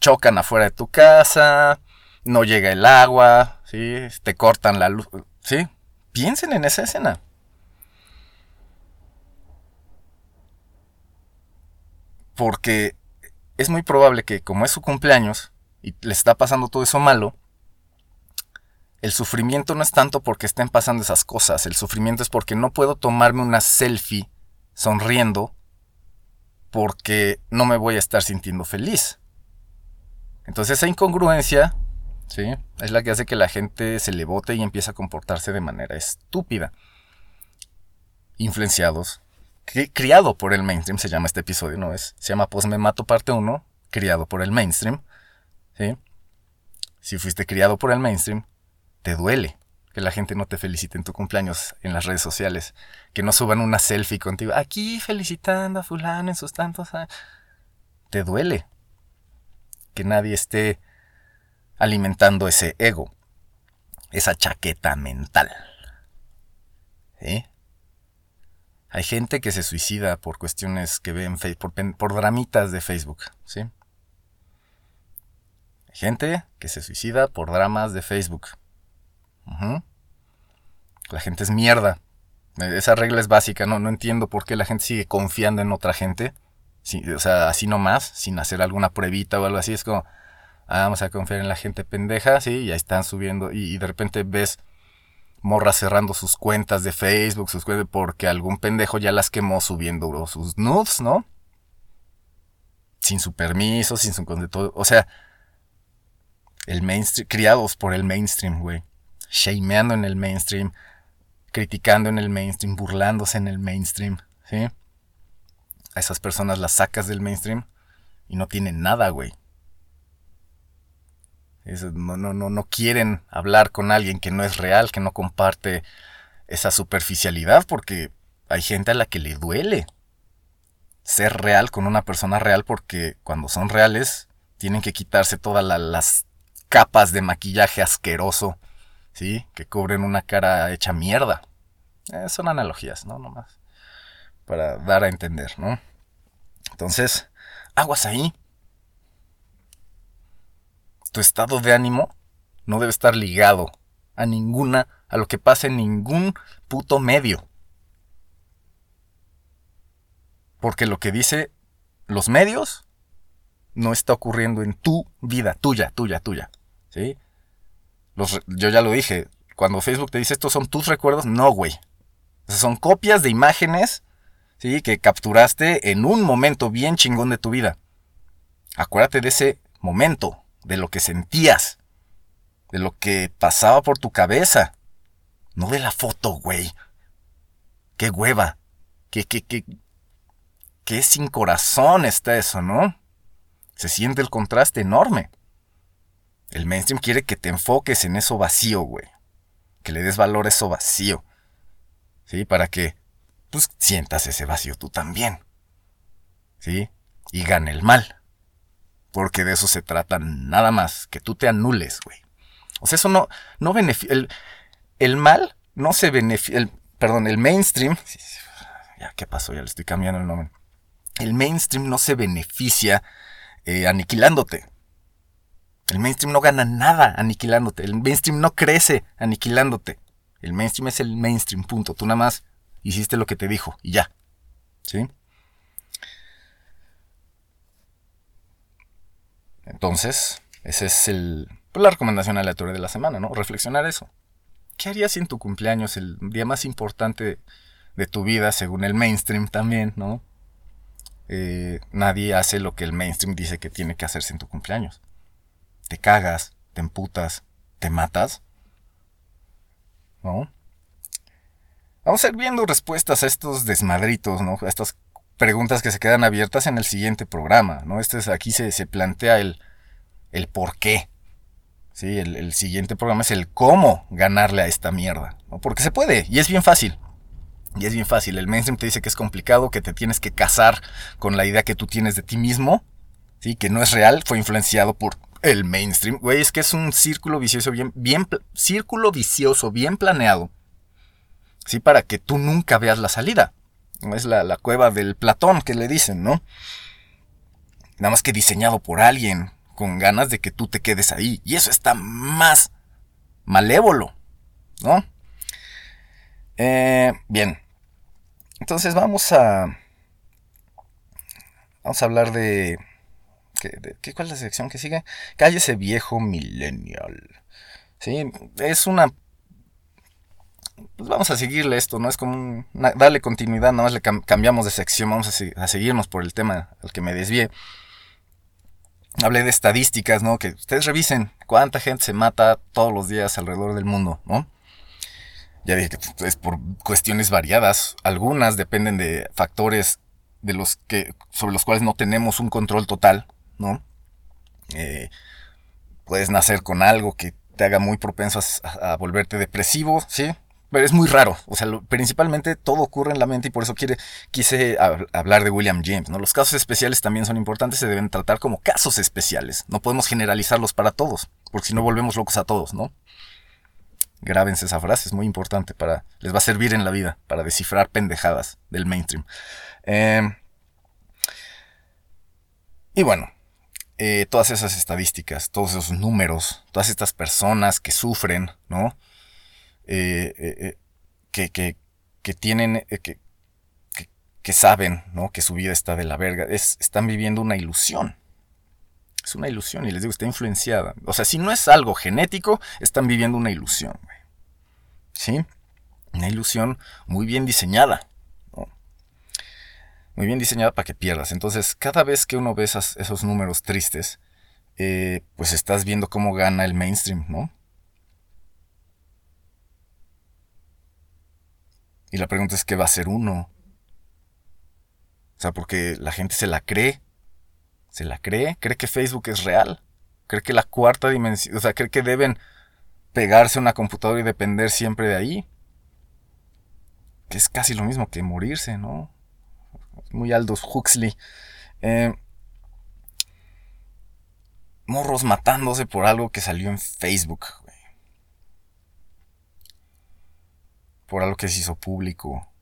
[0.00, 1.78] chocan afuera de tu casa,
[2.24, 3.98] no llega el agua, ¿sí?
[4.22, 5.06] Te cortan la luz,
[5.40, 5.68] ¿sí?
[6.12, 7.20] Piensen en esa escena.
[12.34, 12.96] Porque
[13.58, 17.36] es muy probable que como es su cumpleaños y le está pasando todo eso malo,
[19.06, 22.72] el sufrimiento no es tanto porque estén pasando esas cosas, el sufrimiento es porque no
[22.72, 24.28] puedo tomarme una selfie
[24.74, 25.54] sonriendo
[26.72, 29.20] porque no me voy a estar sintiendo feliz.
[30.44, 31.76] Entonces esa incongruencia,
[32.26, 32.56] ¿sí?
[32.80, 35.60] Es la que hace que la gente se le bote y empiece a comportarse de
[35.60, 36.72] manera estúpida.
[38.38, 39.22] Influenciados.
[39.92, 42.16] criado por el mainstream, se llama este episodio, ¿no es?
[42.18, 45.00] Se llama Pues me mato parte 1, criado por el mainstream.
[47.00, 48.44] Si fuiste criado por el mainstream,
[49.06, 49.56] te duele
[49.92, 52.74] que la gente no te felicite en tu cumpleaños en las redes sociales,
[53.12, 57.14] que no suban una selfie contigo, aquí felicitando a fulano en sus tantos años.
[58.10, 58.66] Te duele
[59.94, 60.80] que nadie esté
[61.78, 63.14] alimentando ese ego,
[64.10, 65.52] esa chaqueta mental.
[67.20, 67.46] ¿Sí?
[68.88, 73.60] Hay gente que se suicida por cuestiones que ven por, por dramitas de Facebook, ¿sí?
[73.60, 73.70] Hay
[75.94, 78.48] gente que se suicida por dramas de Facebook.
[81.10, 82.00] La gente es mierda.
[82.58, 83.78] Esa regla es básica, ¿no?
[83.78, 86.34] No entiendo por qué la gente sigue confiando en otra gente.
[87.14, 89.72] o sea, así nomás, sin hacer alguna pruebita o algo así.
[89.72, 90.04] Es como,
[90.66, 93.52] ah, vamos a confiar en la gente pendeja, sí, y ahí están subiendo.
[93.52, 94.58] Y, de repente ves
[95.42, 100.26] morras cerrando sus cuentas de Facebook, sus cuentas, porque algún pendejo ya las quemó subiendo
[100.26, 101.24] sus nudes, ¿no?
[103.00, 104.72] Sin su permiso, sin su todo.
[104.74, 105.06] O sea,
[106.66, 108.85] el mainstream, criados por el mainstream, güey
[109.30, 110.72] shameando en el mainstream,
[111.52, 114.68] criticando en el mainstream, burlándose en el mainstream, ¿sí?
[115.94, 117.64] A esas personas las sacas del mainstream
[118.28, 119.32] y no tienen nada, güey.
[121.64, 125.82] no, no, no, no quieren hablar con alguien que no es real, que no comparte
[126.46, 128.10] esa superficialidad, porque
[128.48, 129.86] hay gente a la que le duele
[131.02, 136.26] ser real con una persona real, porque cuando son reales tienen que quitarse todas las
[136.68, 138.58] capas de maquillaje asqueroso
[139.16, 139.46] ¿sí?
[139.54, 141.40] Que cubren una cara hecha mierda.
[142.12, 143.18] Eh, son analogías, ¿no?
[143.18, 143.58] Nomás.
[144.44, 145.80] Para dar a entender, ¿no?
[146.72, 147.30] Entonces,
[147.74, 148.34] aguas ahí.
[151.12, 152.14] Tu estado de ánimo
[152.66, 153.72] no debe estar ligado
[154.16, 156.34] a ninguna, a lo que pase en ningún
[156.68, 157.48] puto medio.
[160.60, 161.50] Porque lo que dice
[162.06, 162.86] los medios
[163.72, 166.50] no está ocurriendo en tu vida, tuya, tuya, tuya.
[166.90, 167.16] ¿Sí?
[168.46, 171.78] Yo ya lo dije, cuando Facebook te dice estos son tus recuerdos, no, güey.
[172.48, 174.02] son copias de imágenes,
[174.58, 174.82] ¿sí?
[174.82, 177.78] Que capturaste en un momento bien chingón de tu vida.
[178.76, 181.78] Acuérdate de ese momento, de lo que sentías,
[182.70, 184.74] de lo que pasaba por tu cabeza.
[185.54, 186.72] No de la foto, güey.
[187.96, 188.58] Qué hueva.
[189.10, 189.64] Qué, qué, qué,
[190.84, 192.98] qué sin corazón está eso, ¿no?
[193.74, 195.30] Se siente el contraste enorme.
[196.56, 199.04] El mainstream quiere que te enfoques en eso vacío, güey.
[199.82, 201.22] Que le des valor a eso vacío.
[202.24, 202.46] ¿Sí?
[202.46, 202.96] Para que,
[203.50, 205.44] pues, sientas ese vacío tú también.
[206.58, 206.88] ¿Sí?
[207.30, 208.22] Y gane el mal.
[209.12, 212.22] Porque de eso se trata nada más, que tú te anules, güey.
[212.80, 214.26] O sea, eso no, no beneficia.
[214.98, 216.70] El, mal no se beneficia.
[216.98, 217.98] Perdón, el mainstream.
[218.98, 219.52] Ya, ¿qué pasó?
[219.52, 220.50] Ya le estoy cambiando el nombre.
[221.18, 223.02] El mainstream no se beneficia
[223.66, 224.64] eh, aniquilándote.
[225.88, 227.84] El mainstream no gana nada aniquilándote.
[227.84, 229.98] El mainstream no crece aniquilándote.
[230.42, 231.94] El mainstream es el mainstream, punto.
[231.94, 232.44] Tú nada más
[232.82, 234.10] hiciste lo que te dijo y ya.
[234.82, 235.08] ¿Sí?
[239.64, 243.32] Entonces, esa es el, pues, la recomendación aleatoria de la semana, ¿no?
[243.32, 244.08] Reflexionar eso.
[244.76, 247.38] ¿Qué harías si en tu cumpleaños, el día más importante
[247.96, 250.20] de tu vida, según el mainstream también, ¿no?
[251.28, 255.00] Eh, nadie hace lo que el mainstream dice que tiene que hacerse en tu cumpleaños
[255.88, 257.42] te cagas, te emputas,
[257.78, 258.42] te matas.
[260.22, 260.50] ¿No?
[262.04, 264.58] Vamos a ir viendo respuestas a estos desmadritos, ¿no?
[264.60, 264.96] A estas
[265.36, 268.00] preguntas que se quedan abiertas en el siguiente programa, ¿no?
[268.00, 269.60] Este es, aquí se, se plantea el,
[270.32, 271.08] el por qué.
[271.92, 272.18] ¿sí?
[272.18, 275.58] El, siguiente programa es el cómo ganarle a esta mierda, ¿no?
[275.58, 276.98] Porque se puede, y es bien fácil.
[277.78, 278.38] Y es bien fácil.
[278.38, 280.80] El mainstream te dice que es complicado, que te tienes que casar
[281.18, 282.84] con la idea que tú tienes de ti mismo,
[283.40, 283.56] ¿sí?
[283.56, 286.18] Que no es real, fue influenciado por el mainstream.
[286.18, 290.50] Güey, es que es un círculo vicioso bien, bien, círculo vicioso bien planeado,
[291.64, 291.80] ¿sí?
[291.80, 293.52] Para que tú nunca veas la salida.
[294.14, 296.42] Es la, la cueva del Platón que le dicen, ¿no?
[297.98, 301.40] Nada más que diseñado por alguien con ganas de que tú te quedes ahí.
[301.44, 302.72] Y eso está más
[303.44, 304.14] malévolo,
[304.82, 305.04] ¿no?
[306.56, 307.58] Eh, bien.
[308.60, 309.78] Entonces vamos a...
[311.82, 312.78] Vamos a hablar de...
[313.70, 315.04] ¿qué, de- qué- ¿Cuál es la sección que sigue?
[315.36, 317.42] Cállese viejo millennial.
[317.98, 319.08] Sí, es una...
[320.96, 322.08] Pues vamos a seguirle esto, ¿no?
[322.08, 325.62] Es como un- una- darle continuidad, nada más le cam- cambiamos de sección, vamos a,
[325.62, 327.50] a seguirnos por el tema al que me desvié.
[329.22, 330.38] Hablé de estadísticas, ¿no?
[330.38, 334.46] Que ustedes revisen cuánta gente se mata todos los días alrededor del mundo, ¿no?
[335.64, 337.96] Ya dije que pues, es por cuestiones variadas.
[338.04, 339.98] Algunas dependen de factores
[340.42, 343.26] de los que, sobre los cuales no tenemos un control total,
[343.58, 343.82] ¿no?
[344.74, 345.10] Eh,
[346.04, 350.34] puedes nacer con algo que te haga muy propenso a, volverte depresivo, ¿sí?
[350.70, 351.36] Pero es muy raro.
[351.46, 355.50] O sea, principalmente todo ocurre en la mente y por eso quise hab- hablar de
[355.50, 356.18] William James, ¿no?
[356.18, 359.64] Los casos especiales también son importantes, se deben tratar como casos especiales.
[359.68, 362.92] No podemos generalizarlos para todos, porque si no volvemos locos a todos, ¿no?
[364.20, 366.04] Grábense esa frase, es muy importante para.
[366.18, 369.24] Les va a servir en la vida para descifrar pendejadas del mainstream.
[369.84, 370.22] Eh,
[372.94, 373.30] y bueno,
[373.98, 378.96] eh, todas esas estadísticas, todos esos números, todas estas personas que sufren, ¿no?
[379.86, 380.78] Eh, eh,
[381.30, 381.76] que, que,
[382.22, 383.18] que tienen, que,
[384.42, 385.30] que, saben, ¿no?
[385.30, 388.16] Que su vida está de la verga, es, están viviendo una ilusión.
[389.24, 390.94] Es una ilusión y les digo, está influenciada.
[391.04, 393.98] O sea, si no es algo genético, están viviendo una ilusión.
[395.14, 395.44] ¿Sí?
[396.12, 398.08] Una ilusión muy bien diseñada.
[400.16, 401.30] Muy bien diseñada para que pierdas.
[401.32, 404.18] Entonces, cada vez que uno ve esas- esos números tristes,
[404.78, 407.50] eh, pues estás viendo cómo gana el mainstream, ¿no?
[412.10, 413.50] Y la pregunta es, ¿qué va a hacer uno?
[415.36, 417.00] O sea, porque la gente se la cree.
[417.90, 419.82] Se la cree, cree que Facebook es real.
[420.26, 422.38] Cree que la cuarta dimensión, o sea, cree que deben
[423.12, 425.48] pegarse a una computadora y depender siempre de ahí.
[427.28, 429.10] Que es casi lo mismo que morirse, ¿no?
[430.10, 431.16] Muy Aldous Huxley.
[431.82, 432.14] Eh,
[434.86, 437.46] morros matándose por algo que salió en Facebook.
[441.06, 442.52] Por algo que se hizo público.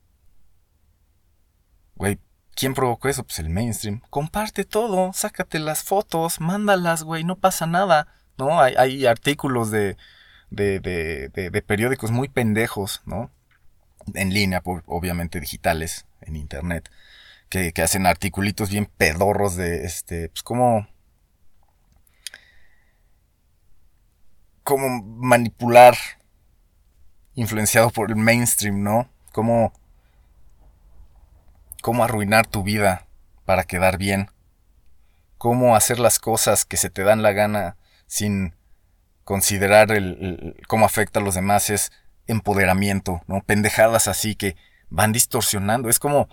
[1.96, 2.18] Güey,
[2.54, 3.24] ¿quién provocó eso?
[3.24, 4.00] Pues el mainstream.
[4.10, 8.08] Comparte todo, sácate las fotos, mándalas, güey, no pasa nada.
[8.36, 8.60] ¿No?
[8.60, 9.96] Hay, hay artículos de,
[10.50, 13.30] de, de, de- de periódicos muy pendejos, ¿no?
[14.14, 16.90] En línea, obviamente digitales, en internet,
[17.48, 20.86] que, que hacen articulitos bien pedorros de, este, pues como...
[24.62, 25.94] Como manipular,
[27.34, 29.10] influenciado por el mainstream, ¿no?
[29.32, 29.72] Como...
[31.82, 33.06] Cómo arruinar tu vida
[33.44, 34.30] para quedar bien.
[35.36, 37.76] Cómo hacer las cosas que se te dan la gana
[38.06, 38.54] sin
[39.24, 41.92] considerar el- cómo afecta a los demás es
[42.26, 43.42] empoderamiento, ¿no?
[43.42, 44.56] Pendejadas así que
[44.88, 45.90] van distorsionando.
[45.90, 46.28] Es como,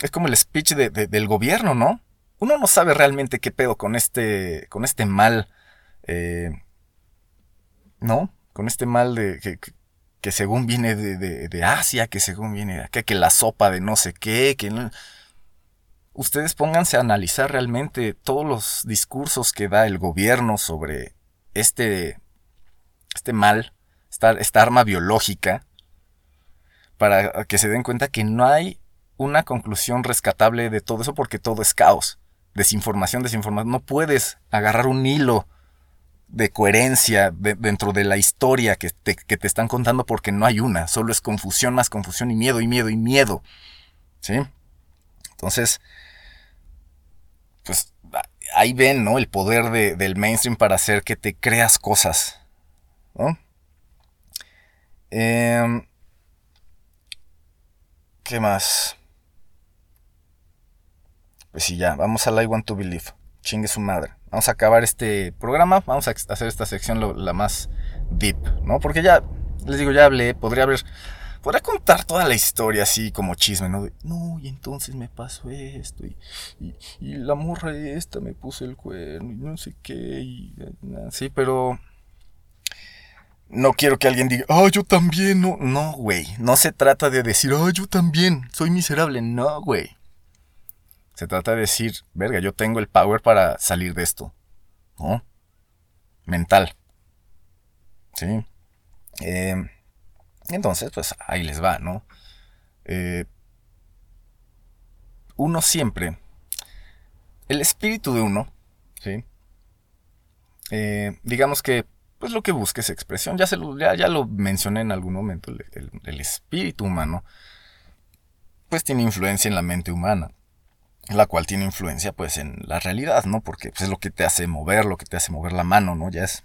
[0.00, 2.00] es como el speech de- de- del gobierno, ¿no?
[2.38, 5.48] Uno no sabe realmente qué pedo con este, con este mal,
[6.02, 6.50] eh,
[8.00, 8.32] ¿no?
[8.52, 9.58] Con este mal de
[10.20, 13.96] que, según viene de, Asia, que según viene de acá, que la sopa de no
[13.96, 14.90] sé qué, que no-
[16.18, 21.14] Ustedes pónganse a analizar realmente todos los discursos que da el gobierno sobre
[21.52, 22.18] este,
[23.14, 23.74] este mal,
[24.08, 25.66] esta arma biológica,
[26.96, 28.80] para que se den cuenta que no hay
[29.16, 32.18] una conclusión rescatable de todo eso porque todo es caos.
[32.54, 33.70] Desinformación, desinformación.
[33.70, 35.46] No puedes agarrar un hilo
[36.28, 40.44] de coherencia de- dentro de la historia que te, que te están contando porque no
[40.46, 40.88] hay una.
[40.88, 43.42] Solo es confusión más confusión y miedo y miedo y miedo.
[44.20, 44.34] ¿Sí?
[45.32, 45.80] Entonces,
[47.62, 47.92] pues
[48.54, 49.18] ahí ven, ¿no?
[49.18, 52.40] El poder de- del mainstream para hacer que te creas cosas,
[53.14, 53.38] ¿no?
[55.10, 55.86] Em,
[58.22, 58.96] ¿Qué más?
[61.56, 63.04] Pues sí, ya, vamos al I Want to Believe.
[63.40, 64.12] Chingue su madre.
[64.30, 65.82] Vamos a acabar este programa.
[65.86, 67.70] Vamos a hacer esta sección la más
[68.10, 68.78] deep, ¿no?
[68.78, 69.22] Porque ya,
[69.64, 70.34] les digo, ya hablé.
[70.34, 70.84] Podría haber.
[71.40, 73.84] Podría contar toda la historia así como chisme, ¿no?
[73.84, 76.04] De, no, y entonces me pasó esto.
[76.04, 79.32] Y, la morra esta me puso el cuerno.
[79.32, 79.94] Y no sé qué.
[79.94, 80.54] Y,
[81.10, 81.80] sí, pero.
[83.48, 86.26] no quiero que alguien diga, ah, yo también, no, no, güey.
[86.38, 89.22] No se trata de decir, ah, yo también, soy miserable.
[89.22, 89.95] No, güey.
[91.16, 94.34] Se trata de decir, verga, yo tengo el power para salir de esto.
[94.98, 95.24] ¿No?
[96.26, 96.76] Mental.
[98.12, 98.46] ¿Sí?
[99.22, 99.56] Eh,
[100.50, 102.04] entonces, pues ahí les va, ¿no?
[102.84, 103.24] Eh,
[105.36, 106.18] uno siempre,
[107.48, 108.52] el espíritu de uno,
[109.00, 109.24] ¿sí?
[110.70, 111.86] Eh, digamos que,
[112.18, 113.38] pues lo que busca es expresión.
[113.38, 117.24] Ya, se lo, ya, lo mencioné en algún momento, el espíritu humano,
[118.68, 120.35] pues tiene influencia en la mente humana
[121.08, 123.40] la cual tiene influencia pues en la realidad, ¿no?
[123.40, 125.94] Porque pues, es lo que te hace mover, lo que te hace mover la mano,
[125.94, 126.10] ¿no?
[126.10, 126.44] Ya es,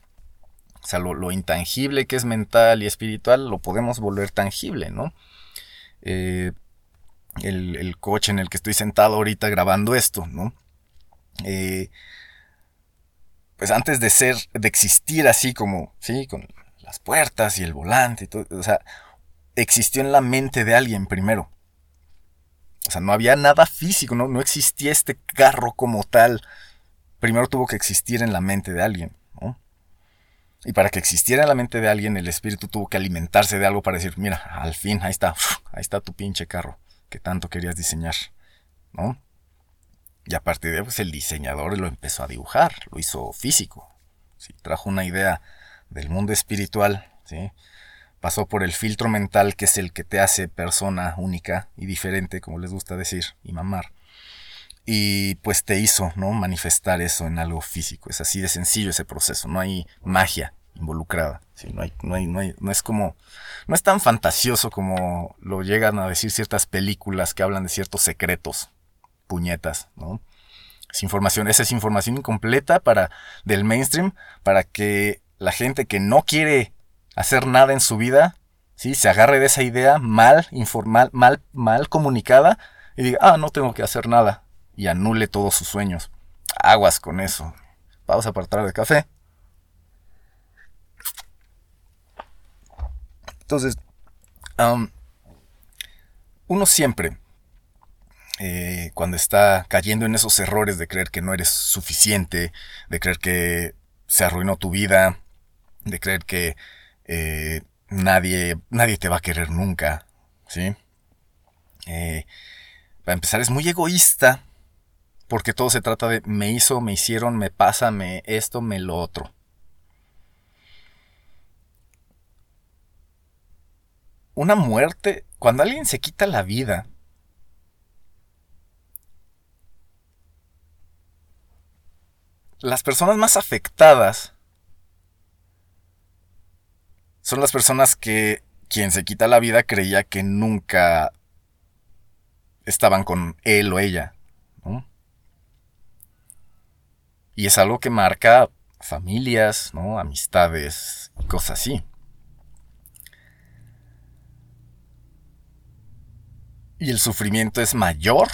[0.84, 5.14] o sea, lo, intangible que es mental y espiritual lo podemos volver tangible, ¿no?
[6.02, 6.52] Eh,
[7.44, 10.54] el, coche en el que estoy sentado ahorita grabando esto, ¿no?
[11.44, 11.90] Eh,
[13.58, 16.28] pues antes de ser, de existir así como, ¿sí?
[16.28, 16.48] Con
[16.80, 18.82] las puertas y el volante y todo, o sea,
[19.56, 21.50] existió en la mente de alguien primero.
[22.88, 26.42] O sea, no había nada físico, no, no existía este carro como tal.
[27.20, 29.16] Primero tuvo que existir en la mente de alguien.
[29.40, 29.60] ¿no?
[30.66, 33.66] Y para que existiera en la mente de alguien, el espíritu tuvo que alimentarse de
[33.66, 35.36] algo para decir, mira, al fin, ahí está,
[35.72, 36.78] ahí está tu pinche carro
[37.10, 38.16] que tanto querías diseñar.
[38.94, 39.22] ¿no?
[40.26, 43.94] Y a partir de ahí, pues el diseñador lo empezó a dibujar, lo hizo físico.
[44.38, 44.54] ¿sí?
[44.62, 45.42] Trajo una idea
[45.90, 47.52] del mundo espiritual, ¿sí?
[48.22, 52.40] Pasó por el filtro mental que es el que te hace persona única y diferente,
[52.40, 53.92] como les gusta decir, y mamar.
[54.86, 56.32] Y pues te hizo, ¿no?
[56.32, 58.10] Manifestar eso en algo físico.
[58.10, 59.48] Es así de sencillo ese proceso.
[59.48, 61.42] No hay magia involucrada.
[61.74, 63.16] No, hay, no, hay, no, hay, no es como,
[63.68, 68.02] no es tan fantasioso como lo llegan a decir ciertas películas que hablan de ciertos
[68.02, 68.72] secretos,
[69.28, 70.22] puñetas, ¿no?
[70.92, 73.12] Es información, esa es información incompleta para,
[73.46, 74.14] del mainstream,
[74.44, 76.74] para que la gente que no quiere
[77.16, 78.36] hacer nada en su vida,
[78.76, 78.96] ¿sí?
[78.96, 82.58] se agarre de esa idea mal, informal, mal, mal comunicada
[82.96, 84.44] y diga, ah, no tengo que hacer nada
[84.76, 86.12] y anule todos sus sueños.
[86.62, 87.54] Aguas con eso.
[88.06, 89.08] Pausa para traer de café.
[93.42, 93.78] Entonces,
[96.48, 97.18] uno siempre,
[98.40, 102.54] eh, cuando está cayendo en esos errores de creer que no eres suficiente,
[102.90, 103.76] de creer que
[104.08, 105.20] se arruinó tu vida,
[105.84, 106.56] de creer que
[107.14, 110.08] eh, nadie, nadie te va a querer nunca,
[110.48, 110.74] ¿sí?
[111.86, 112.26] Eh,
[113.04, 114.46] para empezar, es muy egoísta,
[115.28, 118.96] porque todo se trata de me hizo, me hicieron, me pasa, me esto, me lo
[118.96, 119.34] otro.
[124.34, 126.88] Una muerte, cuando alguien se quita la vida,
[132.60, 134.34] las personas más afectadas
[137.22, 141.12] son las personas que quien se quita la vida creía que nunca
[142.66, 144.14] estaban con él o ella.
[147.36, 148.50] Y es algo que marca
[148.80, 150.00] familias, ¿no?
[150.00, 151.84] amistades y cosas así.
[156.78, 158.28] Y el sufrimiento es mayor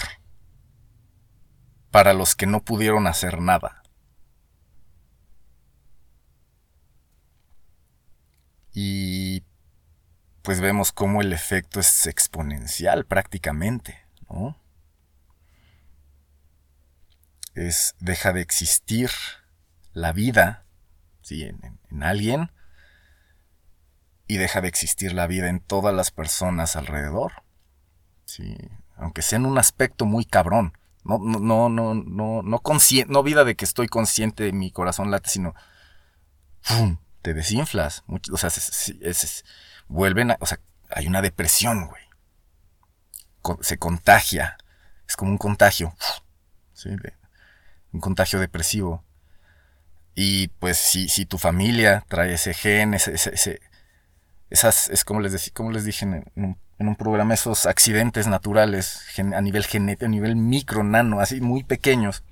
[1.90, 3.82] para los que no pudieron hacer nada.
[8.80, 9.42] Y
[10.42, 14.56] pues vemos cómo el efecto es exponencial prácticamente, ¿no?
[17.56, 19.10] Es, deja de existir
[19.94, 20.64] la vida
[21.22, 21.42] ¿sí?
[21.42, 22.52] en, alguien
[24.28, 27.32] y deja de existir la vida en todas las personas alrededor.
[28.26, 28.56] ¿sí?
[28.94, 30.78] Aunque sea en un aspecto muy cabrón.
[31.02, 32.60] No, no, no, no, no,
[33.08, 35.56] no, vida de que estoy consciente de mi corazón late, sino
[36.68, 36.98] ¡pum!
[37.22, 38.04] Te desinflas.
[38.06, 38.50] o sea,
[39.88, 40.60] vuelven a, o sea,
[40.90, 43.58] hay una depresión, güey.
[43.62, 44.56] se contagia.
[45.06, 45.94] Es como un contagio.
[46.72, 46.90] ¿sí?
[47.92, 49.04] un contagio depresivo.
[50.14, 53.60] Y pues si, si tu familia trae ese gen, ese, ese,
[54.50, 59.04] esas, es como les, como les dije en un, en un, programa, esos accidentes naturales
[59.16, 62.24] a nivel genético, a nivel micro, nano, así muy pequeños,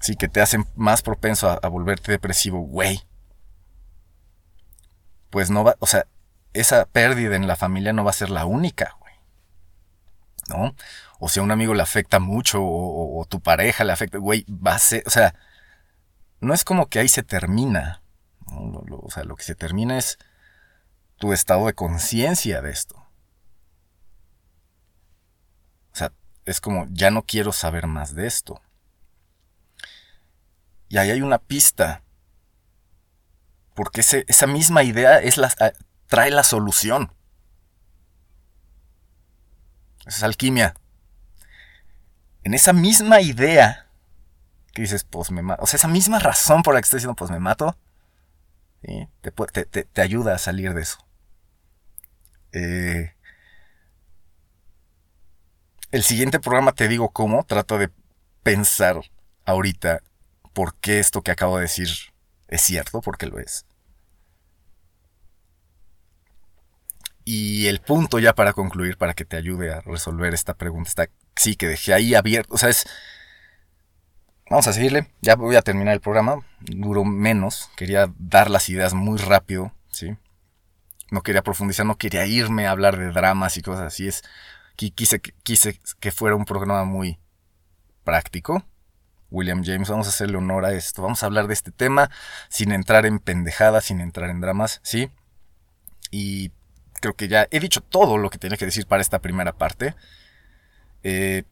[0.00, 3.02] sí, que te hacen más propenso a, a volverte depresivo, güey
[5.30, 6.06] pues no va, o sea,
[6.52, 9.14] esa pérdida en la familia no va a ser la única, güey.
[10.48, 10.74] ¿No?
[11.18, 14.74] O si a un amigo le afecta mucho o, tu pareja le afecta, güey, va
[14.74, 15.34] a ser, o sea,
[16.40, 18.02] no es como que ahí se termina.
[18.46, 20.18] o sea, lo que se termina es
[21.16, 22.96] tu estado de conciencia de esto.
[25.92, 26.12] O sea,
[26.44, 28.60] es como, ya no quiero saber más de esto.
[30.88, 32.02] Y ahí hay una pista
[33.76, 35.52] porque esa misma idea es la,
[36.06, 37.12] trae la solución.
[40.06, 40.74] Esa es alquimia.
[42.42, 43.90] En esa misma idea
[44.72, 47.16] que dices, pues me mato, o sea, esa misma razón por la que estoy diciendo,
[47.16, 47.76] pues me mato,
[48.82, 50.98] te, ayuda a salir de eso.
[52.52, 53.14] Eh,
[55.92, 57.90] el siguiente programa te digo cómo, trato de
[58.42, 59.00] pensar
[59.44, 60.02] ahorita
[60.54, 61.88] por qué esto que acabo de decir
[62.48, 63.66] es cierto, porque lo es.
[67.24, 71.08] Y el punto ya para concluir, para que te ayude a resolver esta pregunta, está,
[71.34, 72.86] sí, que dejé ahí abierto, o sea, es...
[74.48, 78.94] Vamos a seguirle, ya voy a terminar el programa, duró menos, quería dar las ideas
[78.94, 80.16] muy rápido, ¿sí?
[81.10, 84.22] No quería profundizar, no quería irme a hablar de dramas y cosas así, es...
[84.76, 87.18] Quise, quise que fuera un programa muy
[88.04, 88.62] práctico,
[89.30, 92.10] William James, vamos a hacerle honor a esto, vamos a hablar de este tema
[92.48, 95.10] sin entrar en pendejadas, sin entrar en dramas, ¿sí?
[96.10, 96.52] Y
[97.00, 99.94] creo que ya he dicho todo lo que tenía que decir para esta primera parte.
[101.02, 101.44] Eh,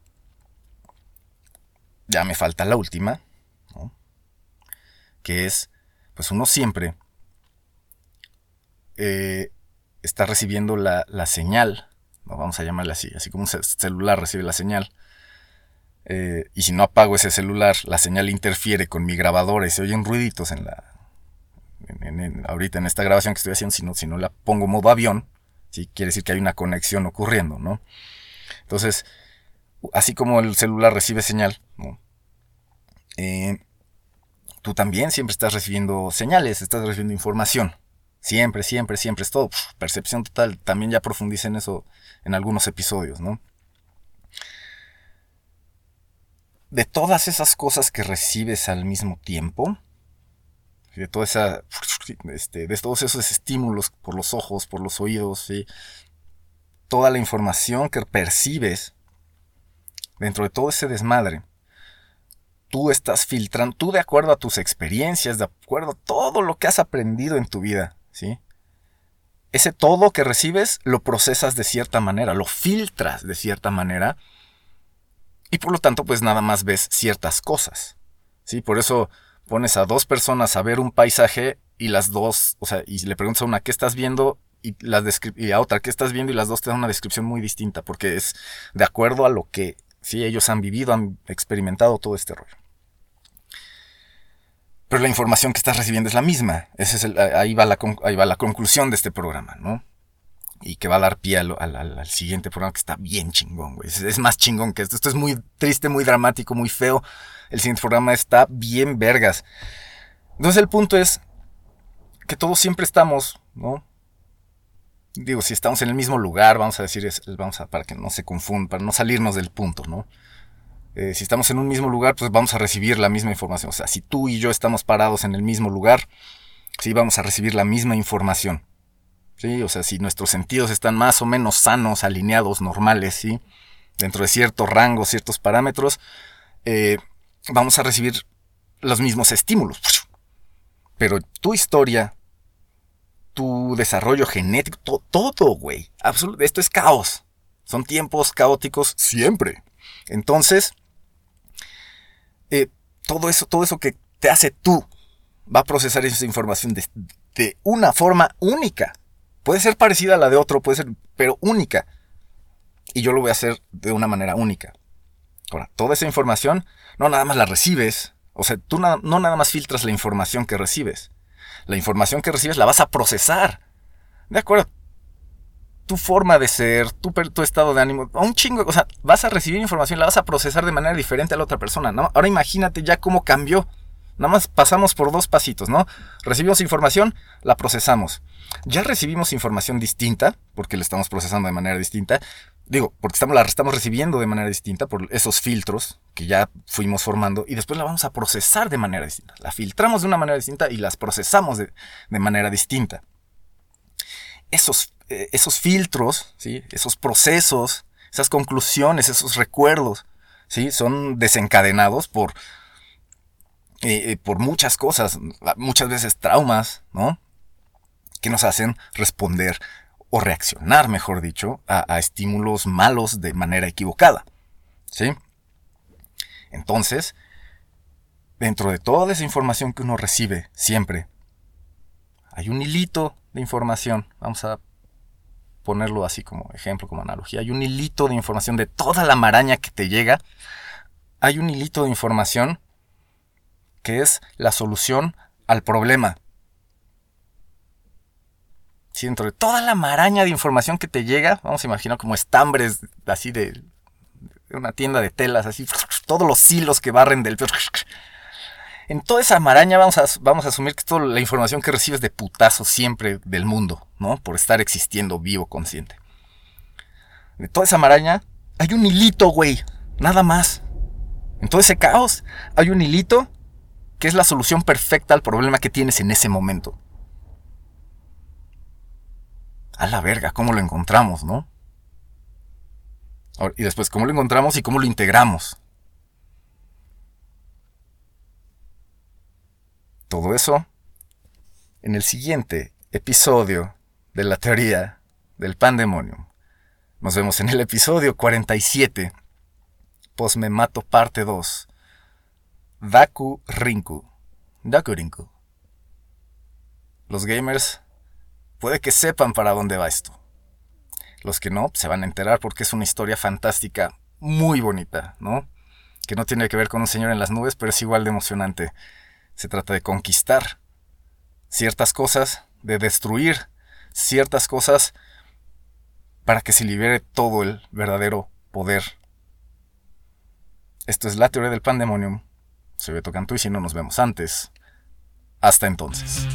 [2.07, 3.19] ya me falta la última,
[5.23, 5.71] que es,
[6.13, 6.95] pues uno siempre
[8.97, 9.51] eh,
[10.03, 11.89] está recibiendo la, señal,
[12.23, 14.91] vamos a llamarla así, así como un celular recibe la señal.
[16.05, 19.81] Eh, y si no apago ese celular, la señal interfiere con mi grabadora y se
[19.81, 20.83] oyen ruiditos en la.
[22.47, 25.25] ahorita en esta grabación que estoy haciendo, si no, si no la pongo modo avión,
[25.71, 27.81] quiere decir que hay una conexión ocurriendo, ¿no?
[28.61, 29.05] Entonces,
[29.93, 31.59] así como el celular recibe señal,
[33.17, 33.59] eh,
[34.61, 37.75] tú también siempre estás recibiendo señales, estás recibiendo información.
[38.19, 39.49] Siempre, siempre, siempre es todo.
[39.77, 40.57] percepción total.
[40.57, 41.85] También ya profundicé en eso
[42.23, 43.39] en algunos episodios, ¿no?
[46.75, 49.77] De todas esas cosas que recibes al mismo tiempo,
[50.93, 51.63] de toda esa,
[52.33, 55.49] este, de todos esos estímulos por los ojos, por los oídos,
[56.89, 58.93] toda la información que percibes
[60.19, 61.43] dentro de todo ese desmadre,
[62.67, 66.67] tú estás filtrando, tú de acuerdo a tus experiencias, de acuerdo a todo lo que
[66.67, 68.37] has aprendido en tu vida, ¿sí?
[69.53, 74.17] Ese todo que recibes lo procesas de cierta manera, lo filtras de cierta manera
[75.55, 77.95] y por lo tanto pues nada más ves ciertas cosas,
[78.43, 78.59] ¿sí?
[78.59, 79.09] Por eso
[79.47, 83.15] pones a dos personas a ver un paisaje y las dos, o sea, y le
[83.15, 84.75] preguntas a una qué estás viendo y,
[85.37, 87.83] y a otra qué estás viendo y las dos te dan una descripción muy distinta
[87.83, 88.35] porque es
[88.73, 92.57] de acuerdo a lo que sí ellos han vivido, han experimentado todo este rollo.
[94.89, 96.67] Pero la información que estás recibiendo es la misma.
[96.77, 99.85] Ese es ahí, va la, ahí va la conclusión de este programa, ¿no?
[100.61, 103.89] Y que va a dar pie al, al, siguiente programa que está bien chingón, güey.
[103.89, 104.95] Es, más chingón que esto.
[104.95, 107.03] Esto es muy triste, muy dramático, muy feo.
[107.49, 109.43] El siguiente programa está bien vergas.
[110.37, 111.21] Entonces el punto es
[112.27, 113.85] que todos siempre estamos, ¿no?
[115.13, 118.09] Digo, si estamos en el mismo lugar, vamos a decir, vamos a, para que no
[118.09, 120.07] se confunda, para no salirnos del punto, ¿no?
[120.95, 123.69] Eh, si estamos en un mismo lugar, pues vamos a recibir la misma información.
[123.69, 126.07] O sea, si tú y yo estamos parados en el mismo lugar,
[126.79, 128.63] sí vamos a recibir la misma información.
[129.37, 133.39] Sí, o sea, si nuestros sentidos están más o menos sanos, alineados, normales, sí,
[133.97, 135.99] dentro de ciertos rangos, ciertos parámetros,
[136.63, 136.97] eh,
[137.49, 138.25] vamos a recibir
[138.81, 140.07] los mismos estímulos.
[140.97, 142.15] Pero tu historia,
[143.33, 145.91] tu desarrollo genético, todo, güey.
[146.39, 147.25] Esto es caos.
[147.65, 149.63] Son tiempos caóticos siempre.
[150.07, 150.73] Entonces,
[152.49, 152.67] eh,
[153.05, 154.87] todo eso, todo eso que te hace tú,
[155.53, 156.85] va a procesar esa información de,
[157.35, 158.93] de, una forma única.
[159.45, 161.85] Puede ser parecida a la de otro, puede ser, pero única.
[162.95, 164.73] Y yo lo voy a hacer de una manera única.
[165.51, 166.65] Ahora, toda esa información
[166.97, 170.57] no nada más la recibes, o sea, tú no, nada más filtras la información que
[170.57, 171.11] recibes.
[171.67, 173.59] La información que recibes la vas a procesar.
[174.29, 174.67] ¿De acuerdo?
[175.85, 179.29] Tu forma de ser, tu, tu estado de ánimo, un chingo, o sea, vas a
[179.29, 182.09] recibir información, la vas a procesar de manera diferente a la otra persona, ¿no?
[182.15, 183.67] Ahora imagínate ya cómo cambió.
[184.17, 185.85] Nada más pasamos por dos pasitos, ¿no?
[186.23, 188.21] Recibimos información, la procesamos.
[188.65, 192.19] Ya recibimos información distinta, porque la estamos procesando de manera distinta,
[192.67, 197.03] Digo, porque estamos, la estamos recibiendo de manera distinta por esos filtros que ya fuimos
[197.03, 199.35] formando y después la vamos a procesar de manera distinta.
[199.37, 201.69] La filtramos de una manera distinta y las procesamos de,
[202.09, 203.03] manera distinta.
[204.49, 206.63] Esos, eh, esos filtros, ¿sí?
[206.71, 210.07] esos procesos, esas conclusiones, esos recuerdos,
[210.47, 210.71] ¿sí?
[210.71, 212.33] son desencadenados por,
[213.85, 215.19] eh, eh, por muchas cosas,
[215.57, 217.19] muchas veces traumas, ¿no?
[218.19, 219.59] que nos hacen responder
[220.09, 224.25] o reaccionar, mejor dicho, a, estímulos malos de manera equivocada.
[224.87, 225.13] ¿Sí?
[226.49, 227.13] Entonces,
[228.39, 231.07] dentro de toda esa información que uno recibe siempre,
[232.31, 234.07] Hay un hilito de información.
[234.19, 234.59] Vamos a
[235.61, 237.39] ponerlo así como ejemplo, como analogía.
[237.41, 240.19] Hay un hilito de información de toda la maraña que te llega.
[241.19, 242.59] Hay un hilito de información
[243.85, 245.15] que es la solución
[245.45, 246.17] al problema.
[248.91, 252.15] Si dentro de toda la maraña de información que te llega, vamos a imaginar como
[252.15, 253.63] estambres así de,
[254.49, 255.67] una tienda de telas, así,
[256.07, 257.37] todos los hilos que barren del...
[258.87, 262.01] En toda esa maraña vamos a, vamos a asumir que toda la información que recibes
[262.01, 264.17] de putazo siempre del mundo, ¿no?
[264.17, 265.95] Por estar existiendo vivo, consciente.
[267.37, 268.23] De toda esa maraña
[268.57, 269.63] hay un hilito, güey.
[269.99, 270.63] Nada más.
[271.39, 272.23] En todo ese caos
[272.55, 273.29] hay un hilito
[274.05, 276.77] que es la solución perfecta al problema que tienes en ese momento.
[279.75, 281.47] A la verga, ¿cómo lo encontramos, no?
[283.57, 285.57] Y después, ¿cómo lo encontramos y cómo lo integramos?
[290.07, 290.67] Todo eso
[291.81, 293.73] en el siguiente episodio
[294.13, 294.99] de la teoría
[295.39, 296.27] del pandemonium.
[296.99, 299.13] Nos vemos en el episodio 47,
[300.15, 301.69] Posmemato parte 2.
[302.81, 304.05] Daku Rinku.
[304.63, 305.29] Daku Rinku.
[307.07, 307.81] Los gamers
[308.59, 310.19] puede que sepan para dónde va esto.
[311.23, 315.47] Los que no, se van a enterar porque es una historia fantástica, muy bonita, ¿no?
[316.07, 318.09] Que no tiene que ver con un señor en las nubes, pero es igual de
[318.09, 318.73] emocionante.
[319.35, 320.59] Se trata de conquistar
[321.47, 323.49] ciertas cosas, de destruir
[323.93, 324.93] ciertas cosas
[326.25, 328.83] para que se libere todo el verdadero poder.
[330.85, 332.24] Esto es la teoría del pandemonium.
[332.75, 334.51] Soy Beto Cantú y si no nos vemos antes,
[335.41, 336.27] hasta entonces.